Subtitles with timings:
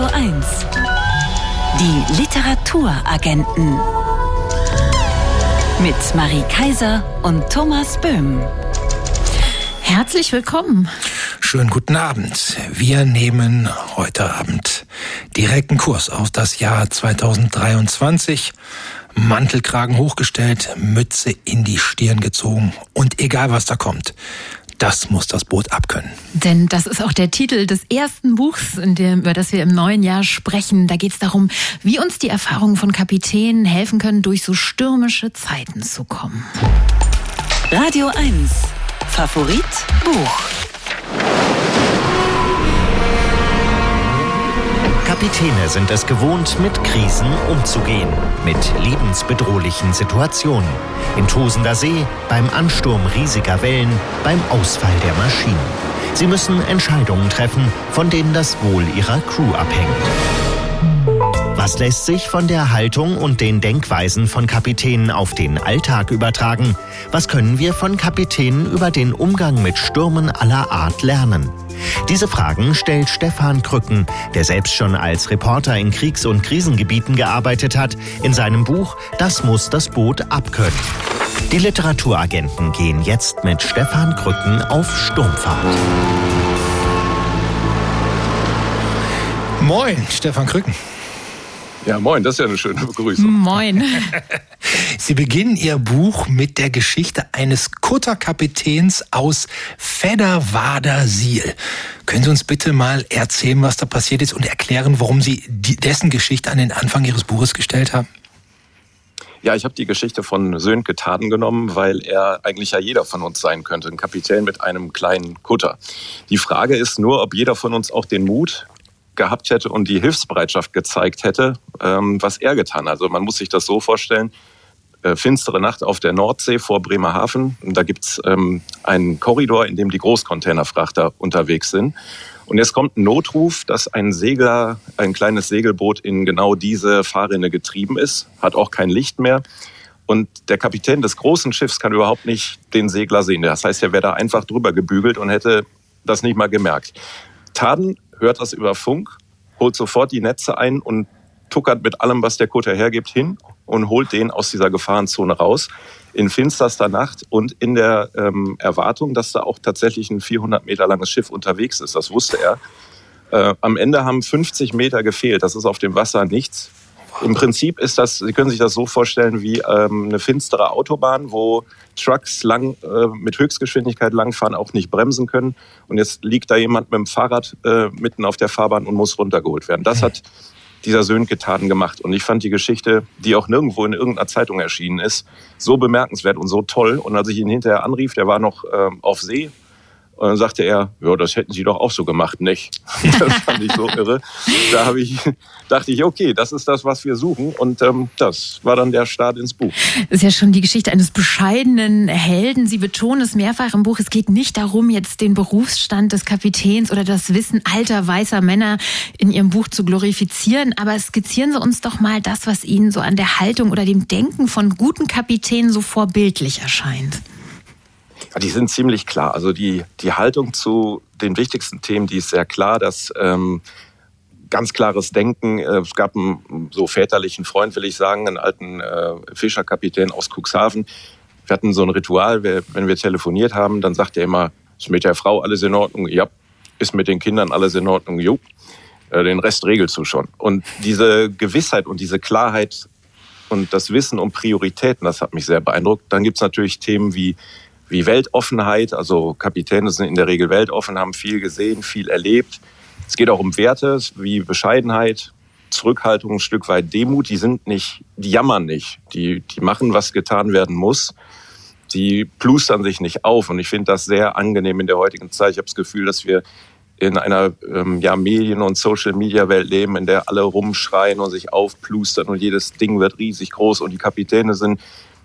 [0.00, 0.46] Radio 1.
[1.78, 3.78] Die Literaturagenten.
[5.82, 8.42] Mit Marie Kaiser und Thomas Böhm.
[9.82, 10.88] Herzlich willkommen.
[11.40, 12.56] Schönen guten Abend.
[12.72, 14.86] Wir nehmen heute Abend
[15.36, 18.54] direkten Kurs auf das Jahr 2023.
[19.14, 24.14] Mantelkragen hochgestellt, Mütze in die Stirn gezogen und egal was da kommt,
[24.80, 26.10] das muss das Boot abkönnen.
[26.32, 29.68] Denn das ist auch der Titel des ersten Buchs, in dem, über das wir im
[29.68, 30.86] neuen Jahr sprechen.
[30.86, 31.50] Da geht es darum,
[31.82, 36.44] wie uns die Erfahrungen von Kapitänen helfen können, durch so stürmische Zeiten zu kommen.
[37.70, 38.50] Radio 1.
[39.10, 39.64] Favorit
[40.04, 40.69] Buch.
[45.20, 48.08] Kapitäne sind es gewohnt, mit Krisen umzugehen,
[48.42, 50.70] mit lebensbedrohlichen Situationen.
[51.18, 53.92] In tosender See, beim Ansturm riesiger Wellen,
[54.24, 55.58] beim Ausfall der Maschinen.
[56.14, 60.39] Sie müssen Entscheidungen treffen, von denen das Wohl ihrer Crew abhängt.
[61.62, 66.74] Was lässt sich von der Haltung und den Denkweisen von Kapitänen auf den Alltag übertragen?
[67.12, 71.50] Was können wir von Kapitänen über den Umgang mit Stürmen aller Art lernen?
[72.08, 77.76] Diese Fragen stellt Stefan Krücken, der selbst schon als Reporter in Kriegs- und Krisengebieten gearbeitet
[77.76, 80.72] hat, in seinem Buch Das muss das Boot abkönnen.
[81.52, 85.76] Die Literaturagenten gehen jetzt mit Stefan Krücken auf Sturmfahrt.
[89.60, 90.74] Moin, Stefan Krücken.
[91.86, 93.30] Ja, moin, das ist ja eine schöne Begrüßung.
[93.30, 93.82] Moin.
[94.98, 99.46] Sie beginnen Ihr Buch mit der Geschichte eines Kutterkapitäns aus
[99.78, 101.54] Fedderwader-Siel.
[102.04, 105.76] Können Sie uns bitte mal erzählen, was da passiert ist und erklären, warum Sie die,
[105.76, 108.08] dessen Geschichte an den Anfang Ihres Buches gestellt haben?
[109.42, 113.22] Ja, ich habe die Geschichte von Sönke Taden genommen, weil er eigentlich ja jeder von
[113.22, 115.78] uns sein könnte, ein Kapitän mit einem kleinen Kutter.
[116.28, 118.66] Die Frage ist nur, ob jeder von uns auch den Mut
[119.16, 122.92] gehabt hätte und die Hilfsbereitschaft gezeigt hätte, ähm, was er getan hat.
[122.92, 124.32] Also man muss sich das so vorstellen,
[125.02, 127.56] äh, finstere Nacht auf der Nordsee vor Bremerhaven.
[127.62, 131.94] Da gibt's ähm, einen Korridor, in dem die Großcontainerfrachter unterwegs sind.
[132.44, 137.48] Und jetzt kommt ein Notruf, dass ein Segler, ein kleines Segelboot in genau diese Fahrrinne
[137.48, 139.42] getrieben ist, hat auch kein Licht mehr.
[140.04, 143.42] Und der Kapitän des großen Schiffs kann überhaupt nicht den Segler sehen.
[143.42, 145.64] Das heißt, er wäre da einfach drüber gebügelt und hätte
[146.04, 146.92] das nicht mal gemerkt.
[147.54, 149.10] Taden hört das über Funk,
[149.58, 151.06] holt sofort die Netze ein und
[151.50, 153.36] tuckert mit allem, was der Kutter hergibt, hin
[153.66, 155.68] und holt den aus dieser Gefahrenzone raus
[156.12, 160.86] in finsterster Nacht und in der ähm, Erwartung, dass da auch tatsächlich ein 400 Meter
[160.86, 161.94] langes Schiff unterwegs ist.
[161.94, 162.58] Das wusste er.
[163.32, 165.42] Äh, am Ende haben 50 Meter gefehlt.
[165.42, 166.70] Das ist auf dem Wasser nichts.
[167.22, 171.30] Im Prinzip ist das, Sie können sich das so vorstellen wie ähm, eine finstere Autobahn,
[171.30, 171.64] wo
[171.96, 175.54] Trucks lang äh, mit Höchstgeschwindigkeit langfahren, auch nicht bremsen können.
[175.88, 179.18] Und jetzt liegt da jemand mit dem Fahrrad äh, mitten auf der Fahrbahn und muss
[179.18, 179.82] runtergeholt werden.
[179.82, 180.22] Das hat
[180.84, 182.00] dieser Sönke Taten gemacht.
[182.00, 185.26] Und ich fand die Geschichte, die auch nirgendwo in irgendeiner Zeitung erschienen ist,
[185.58, 186.98] so bemerkenswert und so toll.
[186.98, 189.50] Und als ich ihn hinterher anrief, der war noch äh, auf See,
[190.20, 192.82] und dann sagte er, ja, das hätten Sie doch auch so gemacht, nicht?
[193.18, 194.20] Das fand ich so irre.
[194.70, 195.16] Da habe ich,
[195.70, 197.54] dachte ich, okay, das ist das, was wir suchen.
[197.56, 199.72] Und ähm, das war dann der Start ins Buch.
[200.10, 202.66] Das ist ja schon die Geschichte eines bescheidenen Helden.
[202.66, 203.98] Sie betonen es mehrfach im Buch.
[203.98, 208.76] Es geht nicht darum, jetzt den Berufsstand des Kapitäns oder das Wissen alter weißer Männer
[209.16, 210.74] in Ihrem Buch zu glorifizieren.
[210.76, 214.06] Aber skizzieren Sie uns doch mal das, was Ihnen so an der Haltung oder dem
[214.06, 217.22] Denken von guten Kapitänen so vorbildlich erscheint.
[218.32, 219.34] Ja, die sind ziemlich klar.
[219.34, 223.60] Also die, die Haltung zu den wichtigsten Themen, die ist sehr klar, dass ähm,
[224.50, 225.58] ganz klares Denken.
[225.58, 230.28] Äh, es gab einen so väterlichen Freund, will ich sagen, einen alten äh, Fischerkapitän aus
[230.28, 230.86] Cuxhaven.
[231.46, 235.02] Wir hatten so ein Ritual, wenn wir telefoniert haben, dann sagt er immer, ist mit
[235.02, 236.06] der Frau alles in Ordnung?
[236.08, 236.28] Ja.
[236.78, 238.20] Ist mit den Kindern alles in Ordnung?
[238.20, 238.38] Jo.
[239.10, 240.28] Äh, den Rest regelst du schon.
[240.38, 242.88] Und diese Gewissheit und diese Klarheit
[243.48, 246.04] und das Wissen um Prioritäten, das hat mich sehr beeindruckt.
[246.08, 247.34] Dann gibt's natürlich Themen wie
[247.90, 248.94] wie Weltoffenheit.
[248.94, 252.60] Also Kapitäne sind in der Regel weltoffen, haben viel gesehen, viel erlebt.
[253.06, 255.32] Es geht auch um Werte wie Bescheidenheit,
[255.70, 257.28] Zurückhaltung, ein Stück weit Demut.
[257.28, 258.98] Die sind nicht, die jammern nicht.
[259.12, 261.14] Die, die machen, was getan werden muss.
[261.92, 263.50] Die plustern sich nicht auf.
[263.50, 265.52] Und ich finde das sehr angenehm in der heutigen Zeit.
[265.52, 266.42] Ich habe das Gefühl, dass wir
[267.00, 272.26] in einer ähm, ja, Medien- und Social-Media-Welt leben, in der alle rumschreien und sich aufplustern
[272.26, 274.80] und jedes Ding wird riesig groß und die Kapitäne sind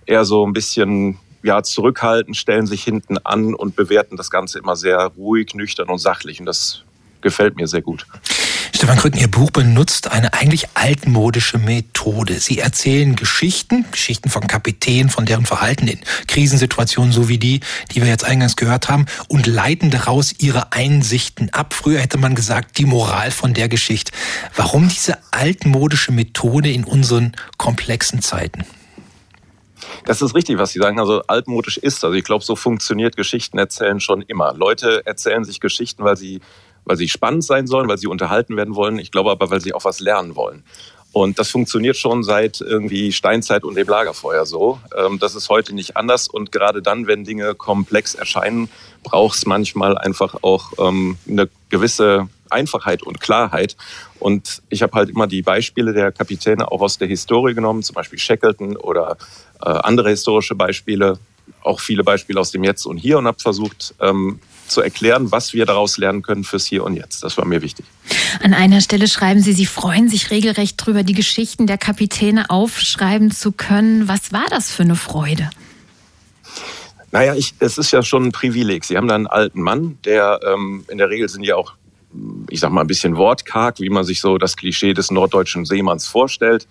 [0.06, 4.76] eher so ein bisschen ja, zurückhalten, stellen sich hinten an und bewerten das Ganze immer
[4.76, 6.40] sehr ruhig, nüchtern und sachlich.
[6.40, 6.82] Und das
[7.22, 8.08] gefällt mir sehr gut.
[8.74, 12.40] Stefan Krücken, Ihr Buch benutzt eine eigentlich altmodische Methode.
[12.40, 17.62] Sie erzählen Geschichten, Geschichten von Kapitänen, von deren Verhalten in Krisensituationen, so wie die,
[17.92, 21.74] die wir jetzt eingangs gehört haben, und leiten daraus ihre Einsichten ab.
[21.74, 24.12] Früher hätte man gesagt, die Moral von der Geschichte.
[24.56, 28.66] Warum diese altmodische Methode in unseren komplexen Zeiten?
[30.06, 31.00] Das ist richtig, was Sie sagen.
[31.00, 32.04] Also altmodisch ist.
[32.04, 34.54] Also ich glaube, so funktioniert Geschichten erzählen schon immer.
[34.54, 36.42] Leute erzählen sich Geschichten, weil sie,
[36.86, 39.00] weil sie spannend sein sollen, weil sie unterhalten werden wollen.
[39.00, 40.64] Ich glaube aber, weil sie auch was lernen wollen.
[41.16, 44.82] Und das funktioniert schon seit irgendwie Steinzeit und dem Lagerfeuer so.
[44.98, 46.28] Ähm, das ist heute nicht anders.
[46.28, 48.70] Und gerade dann, wenn Dinge komplex erscheinen,
[49.06, 53.78] braucht es manchmal einfach auch ähm, eine gewisse Einfachheit und Klarheit.
[54.20, 57.94] Und ich habe halt immer die Beispiele der Kapitäne auch aus der Historie genommen, zum
[57.94, 59.18] Beispiel Shackleton oder
[59.62, 61.18] äh, andere historische Beispiele,
[61.62, 65.54] auch viele Beispiele aus dem Jetzt und Hier und habe versucht ähm, zu erklären, was
[65.54, 67.24] wir daraus lernen können fürs Hier und Jetzt.
[67.24, 67.86] Das war mir wichtig.
[68.42, 73.32] An einer Stelle schreiben Sie, Sie freuen sich regelrecht darüber, die Geschichten der Kapitäne aufschreiben
[73.32, 74.08] zu können.
[74.08, 75.50] Was war das für eine Freude?
[77.16, 78.84] Naja, ich, es ist ja schon ein Privileg.
[78.84, 81.72] Sie haben da einen alten Mann, der ähm, in der Regel sind ja auch
[82.50, 86.08] ich sag mal, ein bisschen wortkarg, wie man sich so das Klischee des norddeutschen Seemanns
[86.08, 86.68] vorstellt.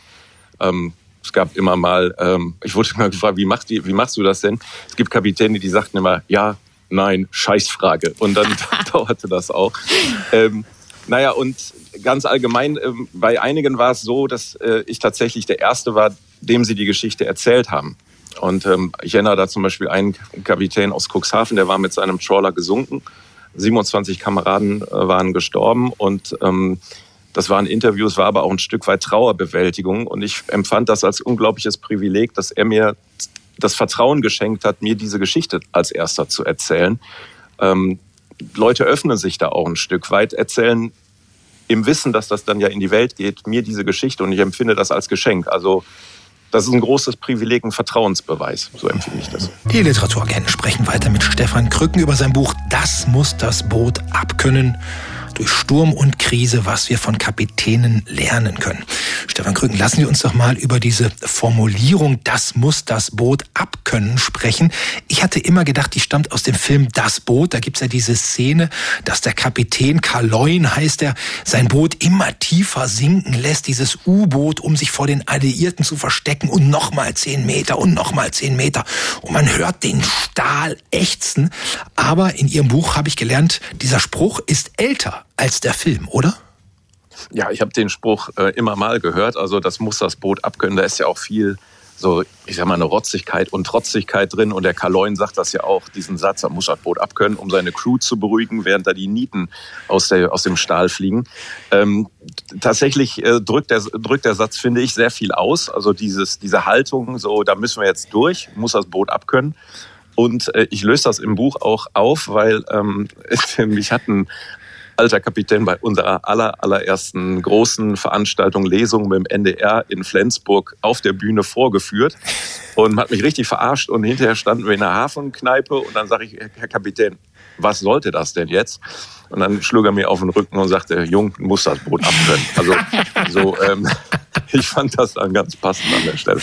[0.61, 0.93] Ähm,
[1.23, 4.23] es gab immer mal, ähm, ich wurde immer gefragt, wie machst, du, wie machst du
[4.23, 4.59] das denn?
[4.87, 6.59] Es gibt Kapitäne, die sagten immer, ja,
[6.91, 8.15] nein, Scheißfrage.
[8.19, 8.47] Und dann
[8.93, 9.73] dauerte das auch.
[10.31, 10.67] Ähm,
[11.07, 11.57] naja, und
[12.03, 16.15] ganz allgemein, ähm, bei einigen war es so, dass äh, ich tatsächlich der Erste war,
[16.43, 17.97] dem sie die Geschichte erzählt haben.
[18.41, 20.15] Und ähm, ich erinnere da zum Beispiel einen
[20.45, 23.03] Kapitän aus Cuxhaven, der war mit seinem Trawler gesunken
[23.55, 26.79] 27 Kameraden äh, waren gestorben und ähm,
[27.33, 31.21] das waren Interviews, war aber auch ein Stück weit Trauerbewältigung und ich empfand das als
[31.21, 32.97] unglaubliches Privileg, dass er mir
[33.59, 37.01] das Vertrauen geschenkt hat, mir diese Geschichte als erster zu erzählen.
[37.61, 37.99] Ähm,
[38.55, 40.93] Leute öffnen sich da auch ein Stück weit, erzählen
[41.67, 44.41] im Wissen, dass das dann ja in die Welt geht, mir diese Geschichte und ich
[44.41, 45.49] empfinde das als Geschenk.
[45.49, 45.85] Also
[46.55, 48.71] das ist ein großes Privileg, ein Vertrauensbeweis.
[48.77, 49.51] So empfinde ich das.
[49.73, 54.79] Die Literaturagenten sprechen weiter mit Stefan Krücken über sein Buch Das muss das Boot abkönnen
[55.35, 58.85] durch Sturm und Krise, was wir von Kapitänen lernen können.
[59.27, 64.19] Stefan Krücken, lassen Sie uns doch mal über diese Formulierung, das muss das Boot abkönnen,
[64.19, 64.73] sprechen.
[65.09, 67.55] Ich hatte immer gedacht, die stammt aus dem Film Das Boot.
[67.55, 68.71] Da gibt's ja diese Szene,
[69.05, 71.15] dass der Kapitän, Karl heißt er,
[71.45, 76.49] sein Boot immer tiefer sinken lässt, dieses U-Boot, um sich vor den Alliierten zu verstecken
[76.49, 78.85] und nochmal zehn Meter und nochmal zehn Meter.
[79.23, 81.51] Und man hört den Stahl ächzen.
[81.97, 86.35] Aber in Ihrem Buch habe ich gelernt, dieser Spruch ist älter als der Film, oder?
[87.33, 89.37] Ja, ich habe den Spruch äh, immer mal gehört.
[89.37, 90.77] Also das muss das Boot abkönnen.
[90.77, 91.57] Da ist ja auch viel
[91.97, 94.53] so, ich sag mal, eine Rotzigkeit und Trotzigkeit drin.
[94.53, 97.51] Und der Kaloin sagt das ja auch, diesen Satz, er muss das Boot abkönnen, um
[97.51, 99.49] seine Crew zu beruhigen, während da die Nieten
[99.87, 101.25] aus, der, aus dem Stahl fliegen.
[101.71, 102.09] Ähm,
[102.61, 105.71] tatsächlich äh, drückt, der, drückt der Satz, finde ich, sehr viel aus.
[105.71, 109.55] Also dieses, diese Haltung, so, da müssen wir jetzt durch, muss das Boot abkönnen.
[110.17, 113.09] Und äh, ich löse das im Buch auch auf, weil ähm,
[113.67, 114.27] mich hatten
[114.97, 121.01] alter Kapitän bei unserer aller, allerersten großen Veranstaltung, Lesung mit dem NDR in Flensburg auf
[121.01, 122.17] der Bühne vorgeführt
[122.75, 123.89] und hat mich richtig verarscht.
[123.89, 127.19] Und hinterher standen wir in der Hafenkneipe und dann sage ich, Herr Kapitän,
[127.59, 128.81] was sollte das denn jetzt?
[129.31, 132.47] Und dann schlug er mir auf den Rücken und sagte, Jung, muss das Boot abkönnen.
[132.57, 132.75] Also
[133.31, 133.89] so, ähm,
[134.55, 136.41] ich fand das dann ganz passend an der Stelle.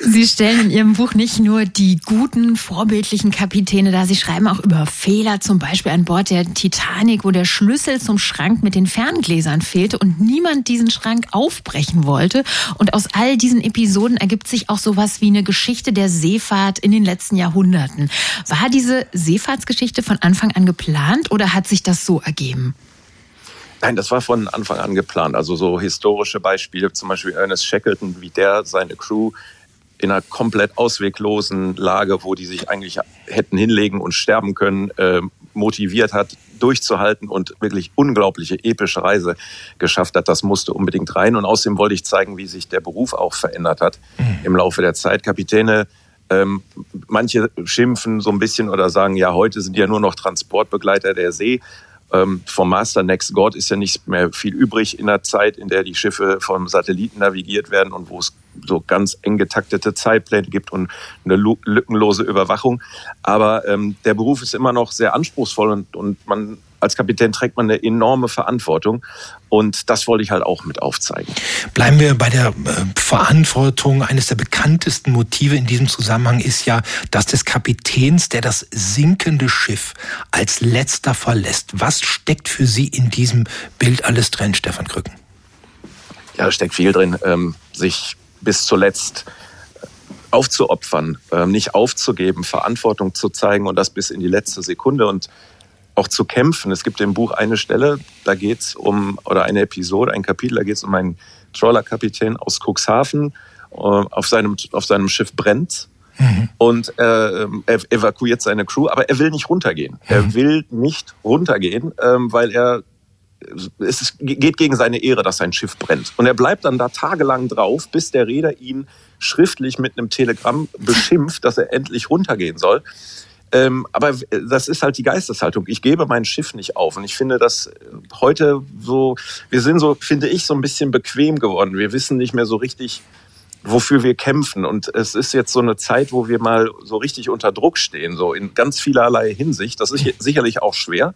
[0.00, 4.60] Sie stellen in Ihrem Buch nicht nur die guten, vorbildlichen Kapitäne dar, Sie schreiben auch
[4.60, 8.86] über Fehler, zum Beispiel an Bord der Titanic, wo der Schlüssel zum Schrank mit den
[8.86, 12.44] Ferngläsern fehlte und niemand diesen Schrank aufbrechen wollte.
[12.78, 16.90] Und aus all diesen Episoden ergibt sich auch sowas wie eine Geschichte der Seefahrt in
[16.90, 18.10] den letzten Jahrhunderten.
[18.48, 22.74] War diese Seefahrtsgeschichte von Anfang an geplant oder hat sich das so ergeben?
[23.86, 25.36] Nein, das war von Anfang an geplant.
[25.36, 29.30] Also so historische Beispiele, zum Beispiel Ernest Shackleton, wie der seine Crew
[29.98, 35.20] in einer komplett ausweglosen Lage, wo die sich eigentlich hätten hinlegen und sterben können, äh,
[35.54, 39.36] motiviert hat, durchzuhalten und wirklich unglaubliche epische Reise
[39.78, 40.26] geschafft hat.
[40.26, 41.36] Das musste unbedingt rein.
[41.36, 44.38] Und außerdem wollte ich zeigen, wie sich der Beruf auch verändert hat mhm.
[44.42, 45.22] im Laufe der Zeit.
[45.22, 45.86] Kapitäne
[46.28, 46.62] ähm,
[47.06, 51.30] manche schimpfen so ein bisschen oder sagen, ja, heute sind ja nur noch Transportbegleiter der
[51.30, 51.60] See.
[52.12, 55.68] Ähm, vom Master Next God ist ja nicht mehr viel übrig in der Zeit, in
[55.68, 58.32] der die Schiffe vom Satelliten navigiert werden und wo es
[58.64, 60.90] so ganz eng getaktete Zeitpläne gibt und
[61.24, 62.82] eine lückenlose Überwachung.
[63.22, 67.56] Aber ähm, der Beruf ist immer noch sehr anspruchsvoll und, und man als Kapitän trägt
[67.56, 69.04] man eine enorme Verantwortung
[69.48, 71.32] und das wollte ich halt auch mit aufzeigen.
[71.74, 72.52] Bleiben wir bei der äh,
[72.96, 74.02] Verantwortung.
[74.02, 79.48] Eines der bekanntesten Motive in diesem Zusammenhang ist ja das des Kapitäns, der das sinkende
[79.48, 79.94] Schiff
[80.30, 81.70] als letzter verlässt.
[81.74, 83.44] Was steckt für Sie in diesem
[83.78, 85.14] Bild alles drin, Stefan Krücken?
[86.36, 89.24] Ja, da steckt viel drin, ähm, sich bis zuletzt
[90.30, 95.28] aufzuopfern, ähm, nicht aufzugeben, Verantwortung zu zeigen und das bis in die letzte Sekunde und
[95.96, 96.70] auch zu kämpfen.
[96.70, 100.56] Es gibt im Buch eine Stelle, da geht es um, oder eine Episode, ein Kapitel,
[100.56, 101.18] da geht es um einen
[101.52, 103.32] Trawlerkapitän aus Cuxhaven.
[103.76, 105.88] Äh, auf seinem, auf seinem Schiff brennt
[106.18, 106.48] mhm.
[106.58, 109.94] und äh, er evakuiert seine Crew, aber er will nicht runtergehen.
[109.94, 109.98] Mhm.
[110.08, 112.82] Er will nicht runtergehen, ähm, weil er
[113.78, 116.12] es geht gegen seine Ehre, dass sein Schiff brennt.
[116.16, 118.88] Und er bleibt dann da tagelang drauf, bis der Reeder ihn
[119.18, 122.82] schriftlich mit einem Telegramm beschimpft, dass er endlich runtergehen soll.
[123.52, 125.64] Ähm, aber das ist halt die Geisteshaltung.
[125.68, 126.96] Ich gebe mein Schiff nicht auf.
[126.96, 127.70] Und ich finde, dass
[128.20, 129.16] heute so,
[129.50, 131.76] wir sind so, finde ich, so ein bisschen bequem geworden.
[131.76, 133.02] Wir wissen nicht mehr so richtig,
[133.62, 134.64] wofür wir kämpfen.
[134.64, 138.16] Und es ist jetzt so eine Zeit, wo wir mal so richtig unter Druck stehen,
[138.16, 139.80] so in ganz vielerlei Hinsicht.
[139.80, 141.14] Das ist sicherlich auch schwer.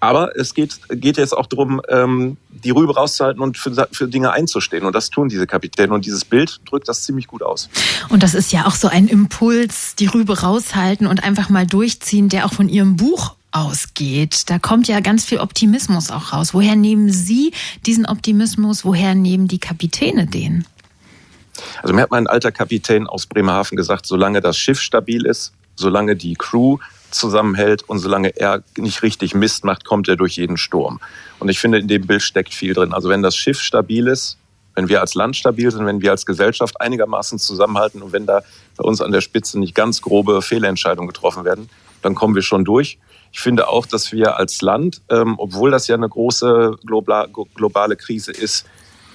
[0.00, 4.32] Aber es geht, geht jetzt auch darum, ähm, die Rübe rauszuhalten und für, für Dinge
[4.32, 4.84] einzustehen.
[4.84, 5.94] Und das tun diese Kapitäne.
[5.94, 7.68] Und dieses Bild drückt das ziemlich gut aus.
[8.08, 12.28] Und das ist ja auch so ein Impuls, die Rübe raushalten und einfach mal durchziehen,
[12.28, 14.50] der auch von Ihrem Buch ausgeht.
[14.50, 16.52] Da kommt ja ganz viel Optimismus auch raus.
[16.52, 17.52] Woher nehmen Sie
[17.86, 18.84] diesen Optimismus?
[18.84, 20.66] Woher nehmen die Kapitäne den?
[21.82, 26.16] Also mir hat mein alter Kapitän aus Bremerhaven gesagt, solange das Schiff stabil ist, solange
[26.16, 26.78] die Crew
[27.16, 31.00] zusammenhält und solange er nicht richtig Mist macht, kommt er durch jeden Sturm.
[31.38, 32.92] Und ich finde, in dem Bild steckt viel drin.
[32.92, 34.38] Also wenn das Schiff stabil ist,
[34.74, 38.42] wenn wir als Land stabil sind, wenn wir als Gesellschaft einigermaßen zusammenhalten und wenn da
[38.76, 41.68] bei uns an der Spitze nicht ganz grobe Fehlentscheidungen getroffen werden,
[42.02, 42.98] dann kommen wir schon durch.
[43.32, 46.76] Ich finde auch, dass wir als Land, ähm, obwohl das ja eine große
[47.54, 48.66] globale Krise ist,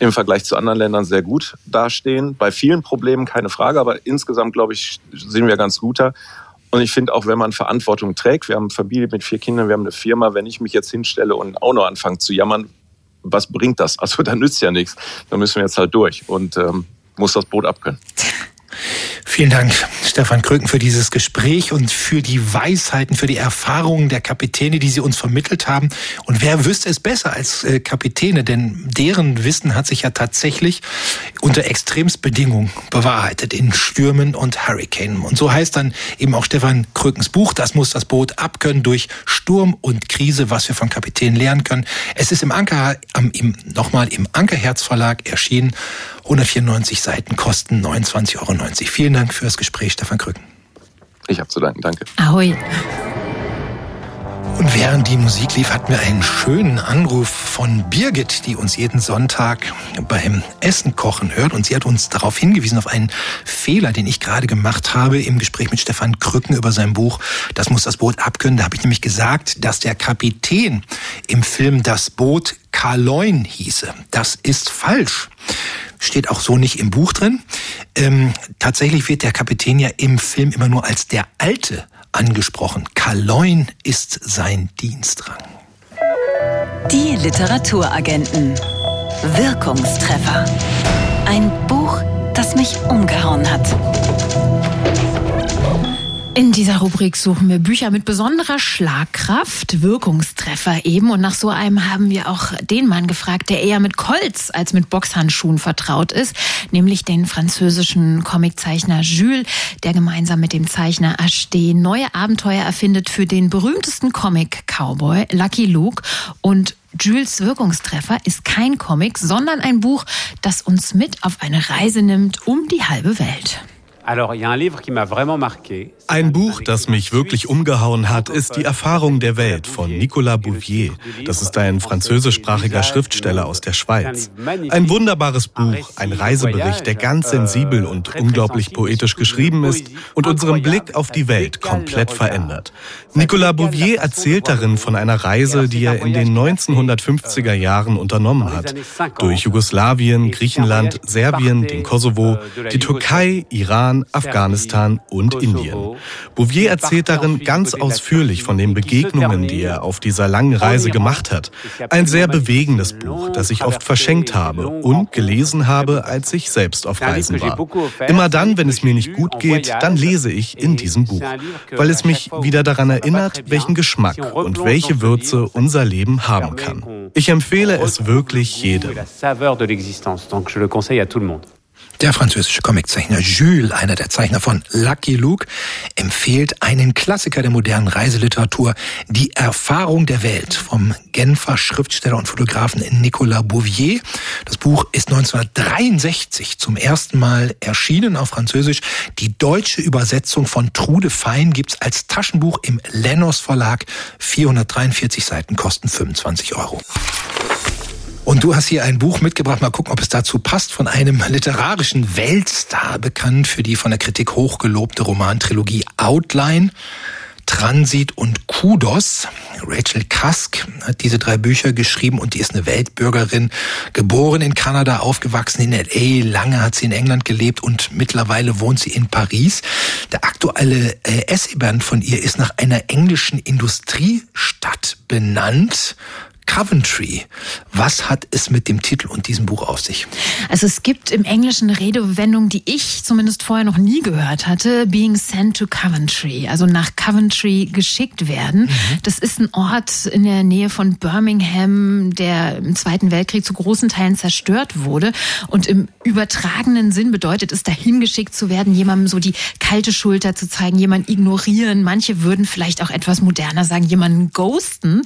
[0.02, 2.36] im Vergleich zu anderen Ländern sehr gut dastehen.
[2.36, 6.16] Bei vielen Problemen keine Frage, aber insgesamt, glaube ich, sind wir ganz guter.
[6.72, 9.68] Und ich finde auch, wenn man Verantwortung trägt, wir haben eine Familie mit vier Kindern,
[9.68, 12.70] wir haben eine Firma, wenn ich mich jetzt hinstelle und auch noch anfange zu jammern,
[13.24, 14.00] was bringt das?
[14.00, 14.96] Also da nützt ja nichts.
[15.30, 16.86] Da müssen wir jetzt halt durch und ähm,
[17.18, 18.00] muss das Boot abkönnen.
[19.26, 19.74] Vielen Dank,
[20.12, 24.90] Stefan Kröken, für dieses Gespräch und für die Weisheiten, für die Erfahrungen der Kapitäne, die
[24.90, 25.88] Sie uns vermittelt haben.
[26.26, 28.44] Und wer wüsste es besser als äh, Kapitäne?
[28.44, 30.82] Denn deren Wissen hat sich ja tatsächlich
[31.40, 35.22] unter Extremsbedingungen bewahrheitet, in Stürmen und Hurricanen.
[35.22, 39.08] Und so heißt dann eben auch Stefan Krökens Buch, das muss das Boot abkönnen durch
[39.26, 41.86] Sturm und Krise, was wir von Kapitänen lernen können.
[42.16, 42.98] Es ist im Anker,
[43.32, 45.74] im, nochmal im Ankerherz Verlag erschienen
[46.24, 48.56] 194 Seiten kosten 29,90 Euro.
[48.74, 50.44] Vielen Dank fürs Gespräch, Stefan Krücken.
[51.28, 52.06] Ich habe zu danken, danke.
[52.16, 52.58] Ahoi.
[54.58, 59.00] Und während die Musik lief, hatten wir einen schönen Anruf von Birgit, die uns jeden
[59.00, 59.72] Sonntag
[60.08, 61.54] beim Essen kochen hört.
[61.54, 63.12] Und sie hat uns darauf hingewiesen, auf einen
[63.46, 67.20] Fehler, den ich gerade gemacht habe im Gespräch mit Stefan Krücken über sein Buch
[67.54, 68.58] Das muss das Boot abkönnen.
[68.58, 70.84] Da habe ich nämlich gesagt, dass der Kapitän
[71.28, 73.94] im Film Das Boot Karloin hieße.
[74.10, 75.30] Das ist falsch
[76.02, 77.40] steht auch so nicht im Buch drin.
[77.96, 82.84] Ähm, tatsächlich wird der Kapitän ja im Film immer nur als der Alte angesprochen.
[82.94, 85.38] Kaloin ist sein Dienstrang.
[86.92, 88.56] Die Literaturagenten.
[89.36, 90.46] Wirkungstreffer.
[91.26, 92.02] Ein Buch,
[92.34, 93.66] das mich umgehauen hat.
[96.34, 101.12] In dieser Rubrik suchen wir Bücher mit besonderer Schlagkraft, Wirkungstreffer eben.
[101.12, 104.72] Und nach so einem haben wir auch den Mann gefragt, der eher mit Colts als
[104.72, 106.34] mit Boxhandschuhen vertraut ist,
[106.72, 109.46] nämlich den französischen Comiczeichner Jules,
[109.84, 116.02] der gemeinsam mit dem Zeichner Acheté neue Abenteuer erfindet für den berühmtesten Comic-Cowboy Lucky Luke.
[116.40, 120.06] Und Jules Wirkungstreffer ist kein Comic, sondern ein Buch,
[120.42, 123.60] das uns mit auf eine Reise nimmt um die halbe Welt.
[126.08, 130.94] Ein Buch, das mich wirklich umgehauen hat, ist Die Erfahrung der Welt von Nicolas Bouvier.
[131.26, 134.32] Das ist ein französischsprachiger Schriftsteller aus der Schweiz.
[134.70, 140.62] Ein wunderbares Buch, ein Reisebericht, der ganz sensibel und unglaublich poetisch geschrieben ist und unseren
[140.62, 142.74] Blick auf die Welt komplett verändert.
[143.14, 148.74] Nicolas Bouvier erzählt darin von einer Reise, die er in den 1950er Jahren unternommen hat.
[149.20, 152.38] Durch Jugoslawien, Griechenland, Serbien, den Kosovo,
[152.72, 155.96] die Türkei, Iran, Iran, Afghanistan und Indien.
[156.36, 161.32] Bouvier erzählt darin ganz ausführlich von den Begegnungen, die er auf dieser langen Reise gemacht
[161.32, 161.52] hat.
[161.90, 166.88] Ein sehr bewegendes Buch, das ich oft verschenkt habe und gelesen habe, als ich selbst
[166.88, 167.58] auf Reisen war.
[168.08, 171.24] Immer dann, wenn es mir nicht gut geht, dann lese ich in diesem Buch,
[171.76, 177.12] weil es mich wieder daran erinnert, welchen Geschmack und welche Würze unser Leben haben kann.
[177.14, 178.92] Ich empfehle es wirklich jedem.
[182.02, 185.46] Der französische Comiczeichner Jules, einer der Zeichner von Lucky Luke,
[185.94, 188.74] empfiehlt einen Klassiker der modernen Reiseliteratur,
[189.08, 194.02] Die Erfahrung der Welt vom Genfer Schriftsteller und Fotografen Nicolas Bouvier.
[194.46, 198.82] Das Buch ist 1963 zum ersten Mal erschienen auf Französisch.
[199.20, 203.86] Die deutsche Übersetzung von Trude Fein gibt's als Taschenbuch im Lennos Verlag.
[204.18, 206.82] 443 Seiten kosten 25 Euro.
[208.24, 211.24] Und du hast hier ein Buch mitgebracht, mal gucken, ob es dazu passt, von einem
[211.28, 216.72] literarischen Weltstar bekannt für die von der Kritik hochgelobte Romantrilogie Outline.
[217.48, 219.28] Transit und Kudos.
[219.68, 223.50] Rachel Cusk hat diese drei Bücher geschrieben und die ist eine Weltbürgerin,
[223.92, 228.80] geboren in Kanada, aufgewachsen in LA, lange hat sie in England gelebt und mittlerweile wohnt
[228.80, 229.64] sie in Paris.
[230.12, 235.98] Der aktuelle äh, Essayband von ihr ist nach einer englischen Industriestadt benannt.
[236.46, 237.26] Coventry.
[237.72, 240.08] Was hat es mit dem Titel und diesem Buch auf sich?
[240.50, 244.86] Also es gibt im Englischen eine Redewendung, die ich zumindest vorher noch nie gehört hatte,
[244.88, 248.64] being sent to Coventry, also nach Coventry geschickt werden.
[248.64, 248.70] Mhm.
[249.04, 253.90] Das ist ein Ort in der Nähe von Birmingham, der im Zweiten Weltkrieg zu großen
[253.90, 255.14] Teilen zerstört wurde.
[255.48, 260.36] Und im übertragenen Sinn bedeutet es, dahin geschickt zu werden, jemandem so die kalte Schulter
[260.36, 261.84] zu zeigen, jemanden ignorieren.
[261.84, 265.04] Manche würden vielleicht auch etwas moderner sagen, jemanden ghosten.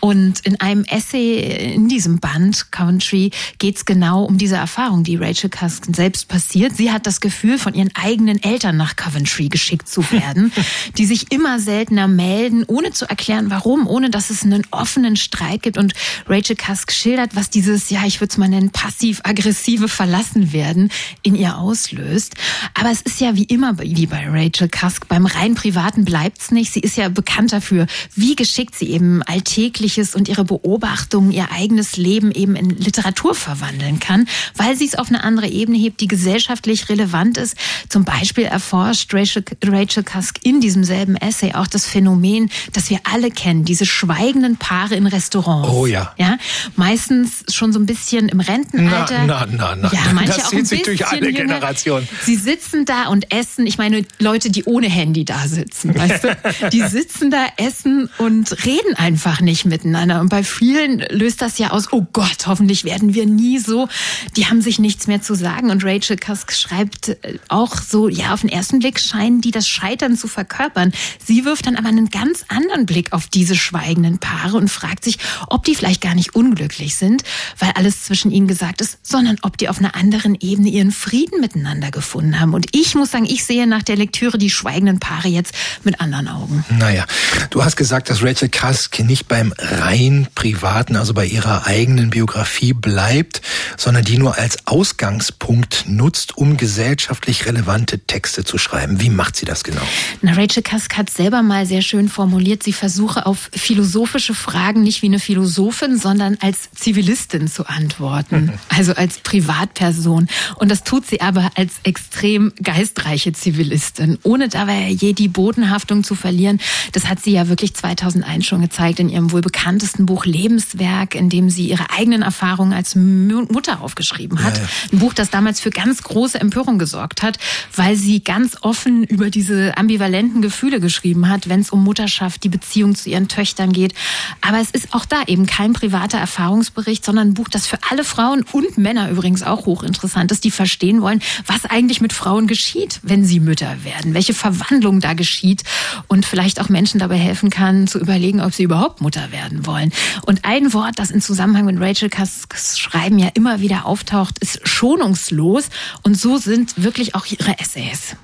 [0.00, 5.16] Und in einem Essay in diesem Band, Coventry, geht es genau um diese Erfahrung, die
[5.16, 6.76] Rachel Cusk selbst passiert.
[6.76, 10.52] Sie hat das Gefühl, von ihren eigenen Eltern nach Coventry geschickt zu werden,
[10.98, 15.62] die sich immer seltener melden, ohne zu erklären, warum, ohne dass es einen offenen Streit
[15.62, 15.78] gibt.
[15.78, 15.94] Und
[16.26, 20.90] Rachel Cusk schildert, was dieses, ja, ich würde es mal nennen, passiv-aggressive Verlassenwerden
[21.22, 22.34] in ihr auslöst.
[22.74, 26.72] Aber es ist ja wie immer wie bei Rachel Cusk, beim rein Privaten bleibt's nicht.
[26.72, 31.50] Sie ist ja bekannt dafür, wie geschickt sie eben Alltägliches und ihre Beobachtungen Beobachtungen ihr
[31.50, 36.02] eigenes Leben eben in Literatur verwandeln kann, weil sie es auf eine andere Ebene hebt,
[36.02, 37.56] die gesellschaftlich relevant ist.
[37.88, 43.00] Zum Beispiel erforscht Rachel, Rachel Cusk in diesem selben Essay auch das Phänomen, das wir
[43.10, 45.70] alle kennen, diese schweigenden Paare in Restaurants.
[45.70, 46.12] Oh ja.
[46.18, 46.36] Ja,
[46.76, 49.24] meistens schon so ein bisschen im Rentenalter.
[49.24, 49.92] Na, na, na, na.
[49.92, 51.54] Ja, manche das auch ein zieht sich durch alle jünger.
[51.54, 52.06] Generationen.
[52.24, 53.66] Sie sitzen da und essen.
[53.66, 56.36] Ich meine, Leute, die ohne Handy da sitzen, weißt du?
[56.72, 60.20] Die sitzen da, essen und reden einfach nicht miteinander.
[60.20, 63.88] Und bei vielen löst das ja aus, oh Gott, hoffentlich werden wir nie so.
[64.36, 65.70] Die haben sich nichts mehr zu sagen.
[65.70, 69.68] Und Rachel Cusk schreibt äh, auch so, ja, auf den ersten Blick scheinen die das
[69.68, 70.92] Scheitern zu verkörpern.
[71.24, 75.18] Sie wirft dann aber einen ganz anderen Blick auf diese schweigenden Paare und fragt sich,
[75.46, 77.22] ob die vielleicht gar nicht unglücklich sind,
[77.58, 81.40] weil alles zwischen ihnen gesagt ist, sondern ob die auf einer anderen Ebene ihren Frieden
[81.40, 82.52] miteinander gefunden haben.
[82.52, 86.26] Und ich muss sagen, ich sehe nach der Lektüre die schweigenden Paare jetzt mit anderen
[86.26, 86.64] Augen.
[86.70, 87.06] Naja,
[87.50, 92.72] du hast gesagt, dass Rachel Cusk nicht beim rein privaten, also bei ihrer eigenen Biografie
[92.72, 93.42] bleibt,
[93.76, 98.98] sondern die nur als Ausgangspunkt nutzt, um gesellschaftlich relevante Texte zu schreiben.
[99.00, 99.82] Wie macht sie das genau?
[100.22, 105.02] Na, Rachel Cusk hat selber mal sehr schön formuliert, sie versuche auf philosophische Fragen nicht
[105.02, 110.28] wie eine Philosophin, sondern als Zivilistin zu antworten, also als Privatperson.
[110.56, 116.14] Und das tut sie aber als extrem geistreiche Zivilistin, ohne dabei je die Bodenhaftung zu
[116.14, 116.58] verlieren.
[116.92, 121.28] Das hat sie ja wirklich 2001 schon gezeigt in ihrem wohl bekanntesten Buch Lebenswerk, in
[121.28, 124.56] dem sie ihre eigenen Erfahrungen als Mutter aufgeschrieben hat.
[124.56, 124.68] Ja, ja.
[124.92, 127.38] Ein Buch, das damals für ganz große Empörung gesorgt hat,
[127.74, 132.48] weil sie ganz offen über diese ambivalenten Gefühle geschrieben hat, wenn es um Mutterschaft, die
[132.48, 133.94] Beziehung zu ihren Töchtern geht.
[134.40, 138.04] Aber es ist auch da eben kein privater Erfahrungsbericht, sondern ein Buch, das für alle
[138.04, 143.00] Frauen und Männer übrigens auch hochinteressant ist, die verstehen wollen, was eigentlich mit Frauen geschieht,
[143.02, 145.64] wenn sie Mütter werden, welche Verwandlung da geschieht
[146.06, 149.92] und vielleicht auch Menschen dabei helfen kann, zu überlegen, ob sie überhaupt Mutter werden wollen.
[150.28, 154.60] Und ein Wort, das in Zusammenhang mit Rachel Cusks Schreiben ja immer wieder auftaucht, ist
[154.68, 155.70] schonungslos.
[156.02, 158.14] Und so sind wirklich auch ihre Essays.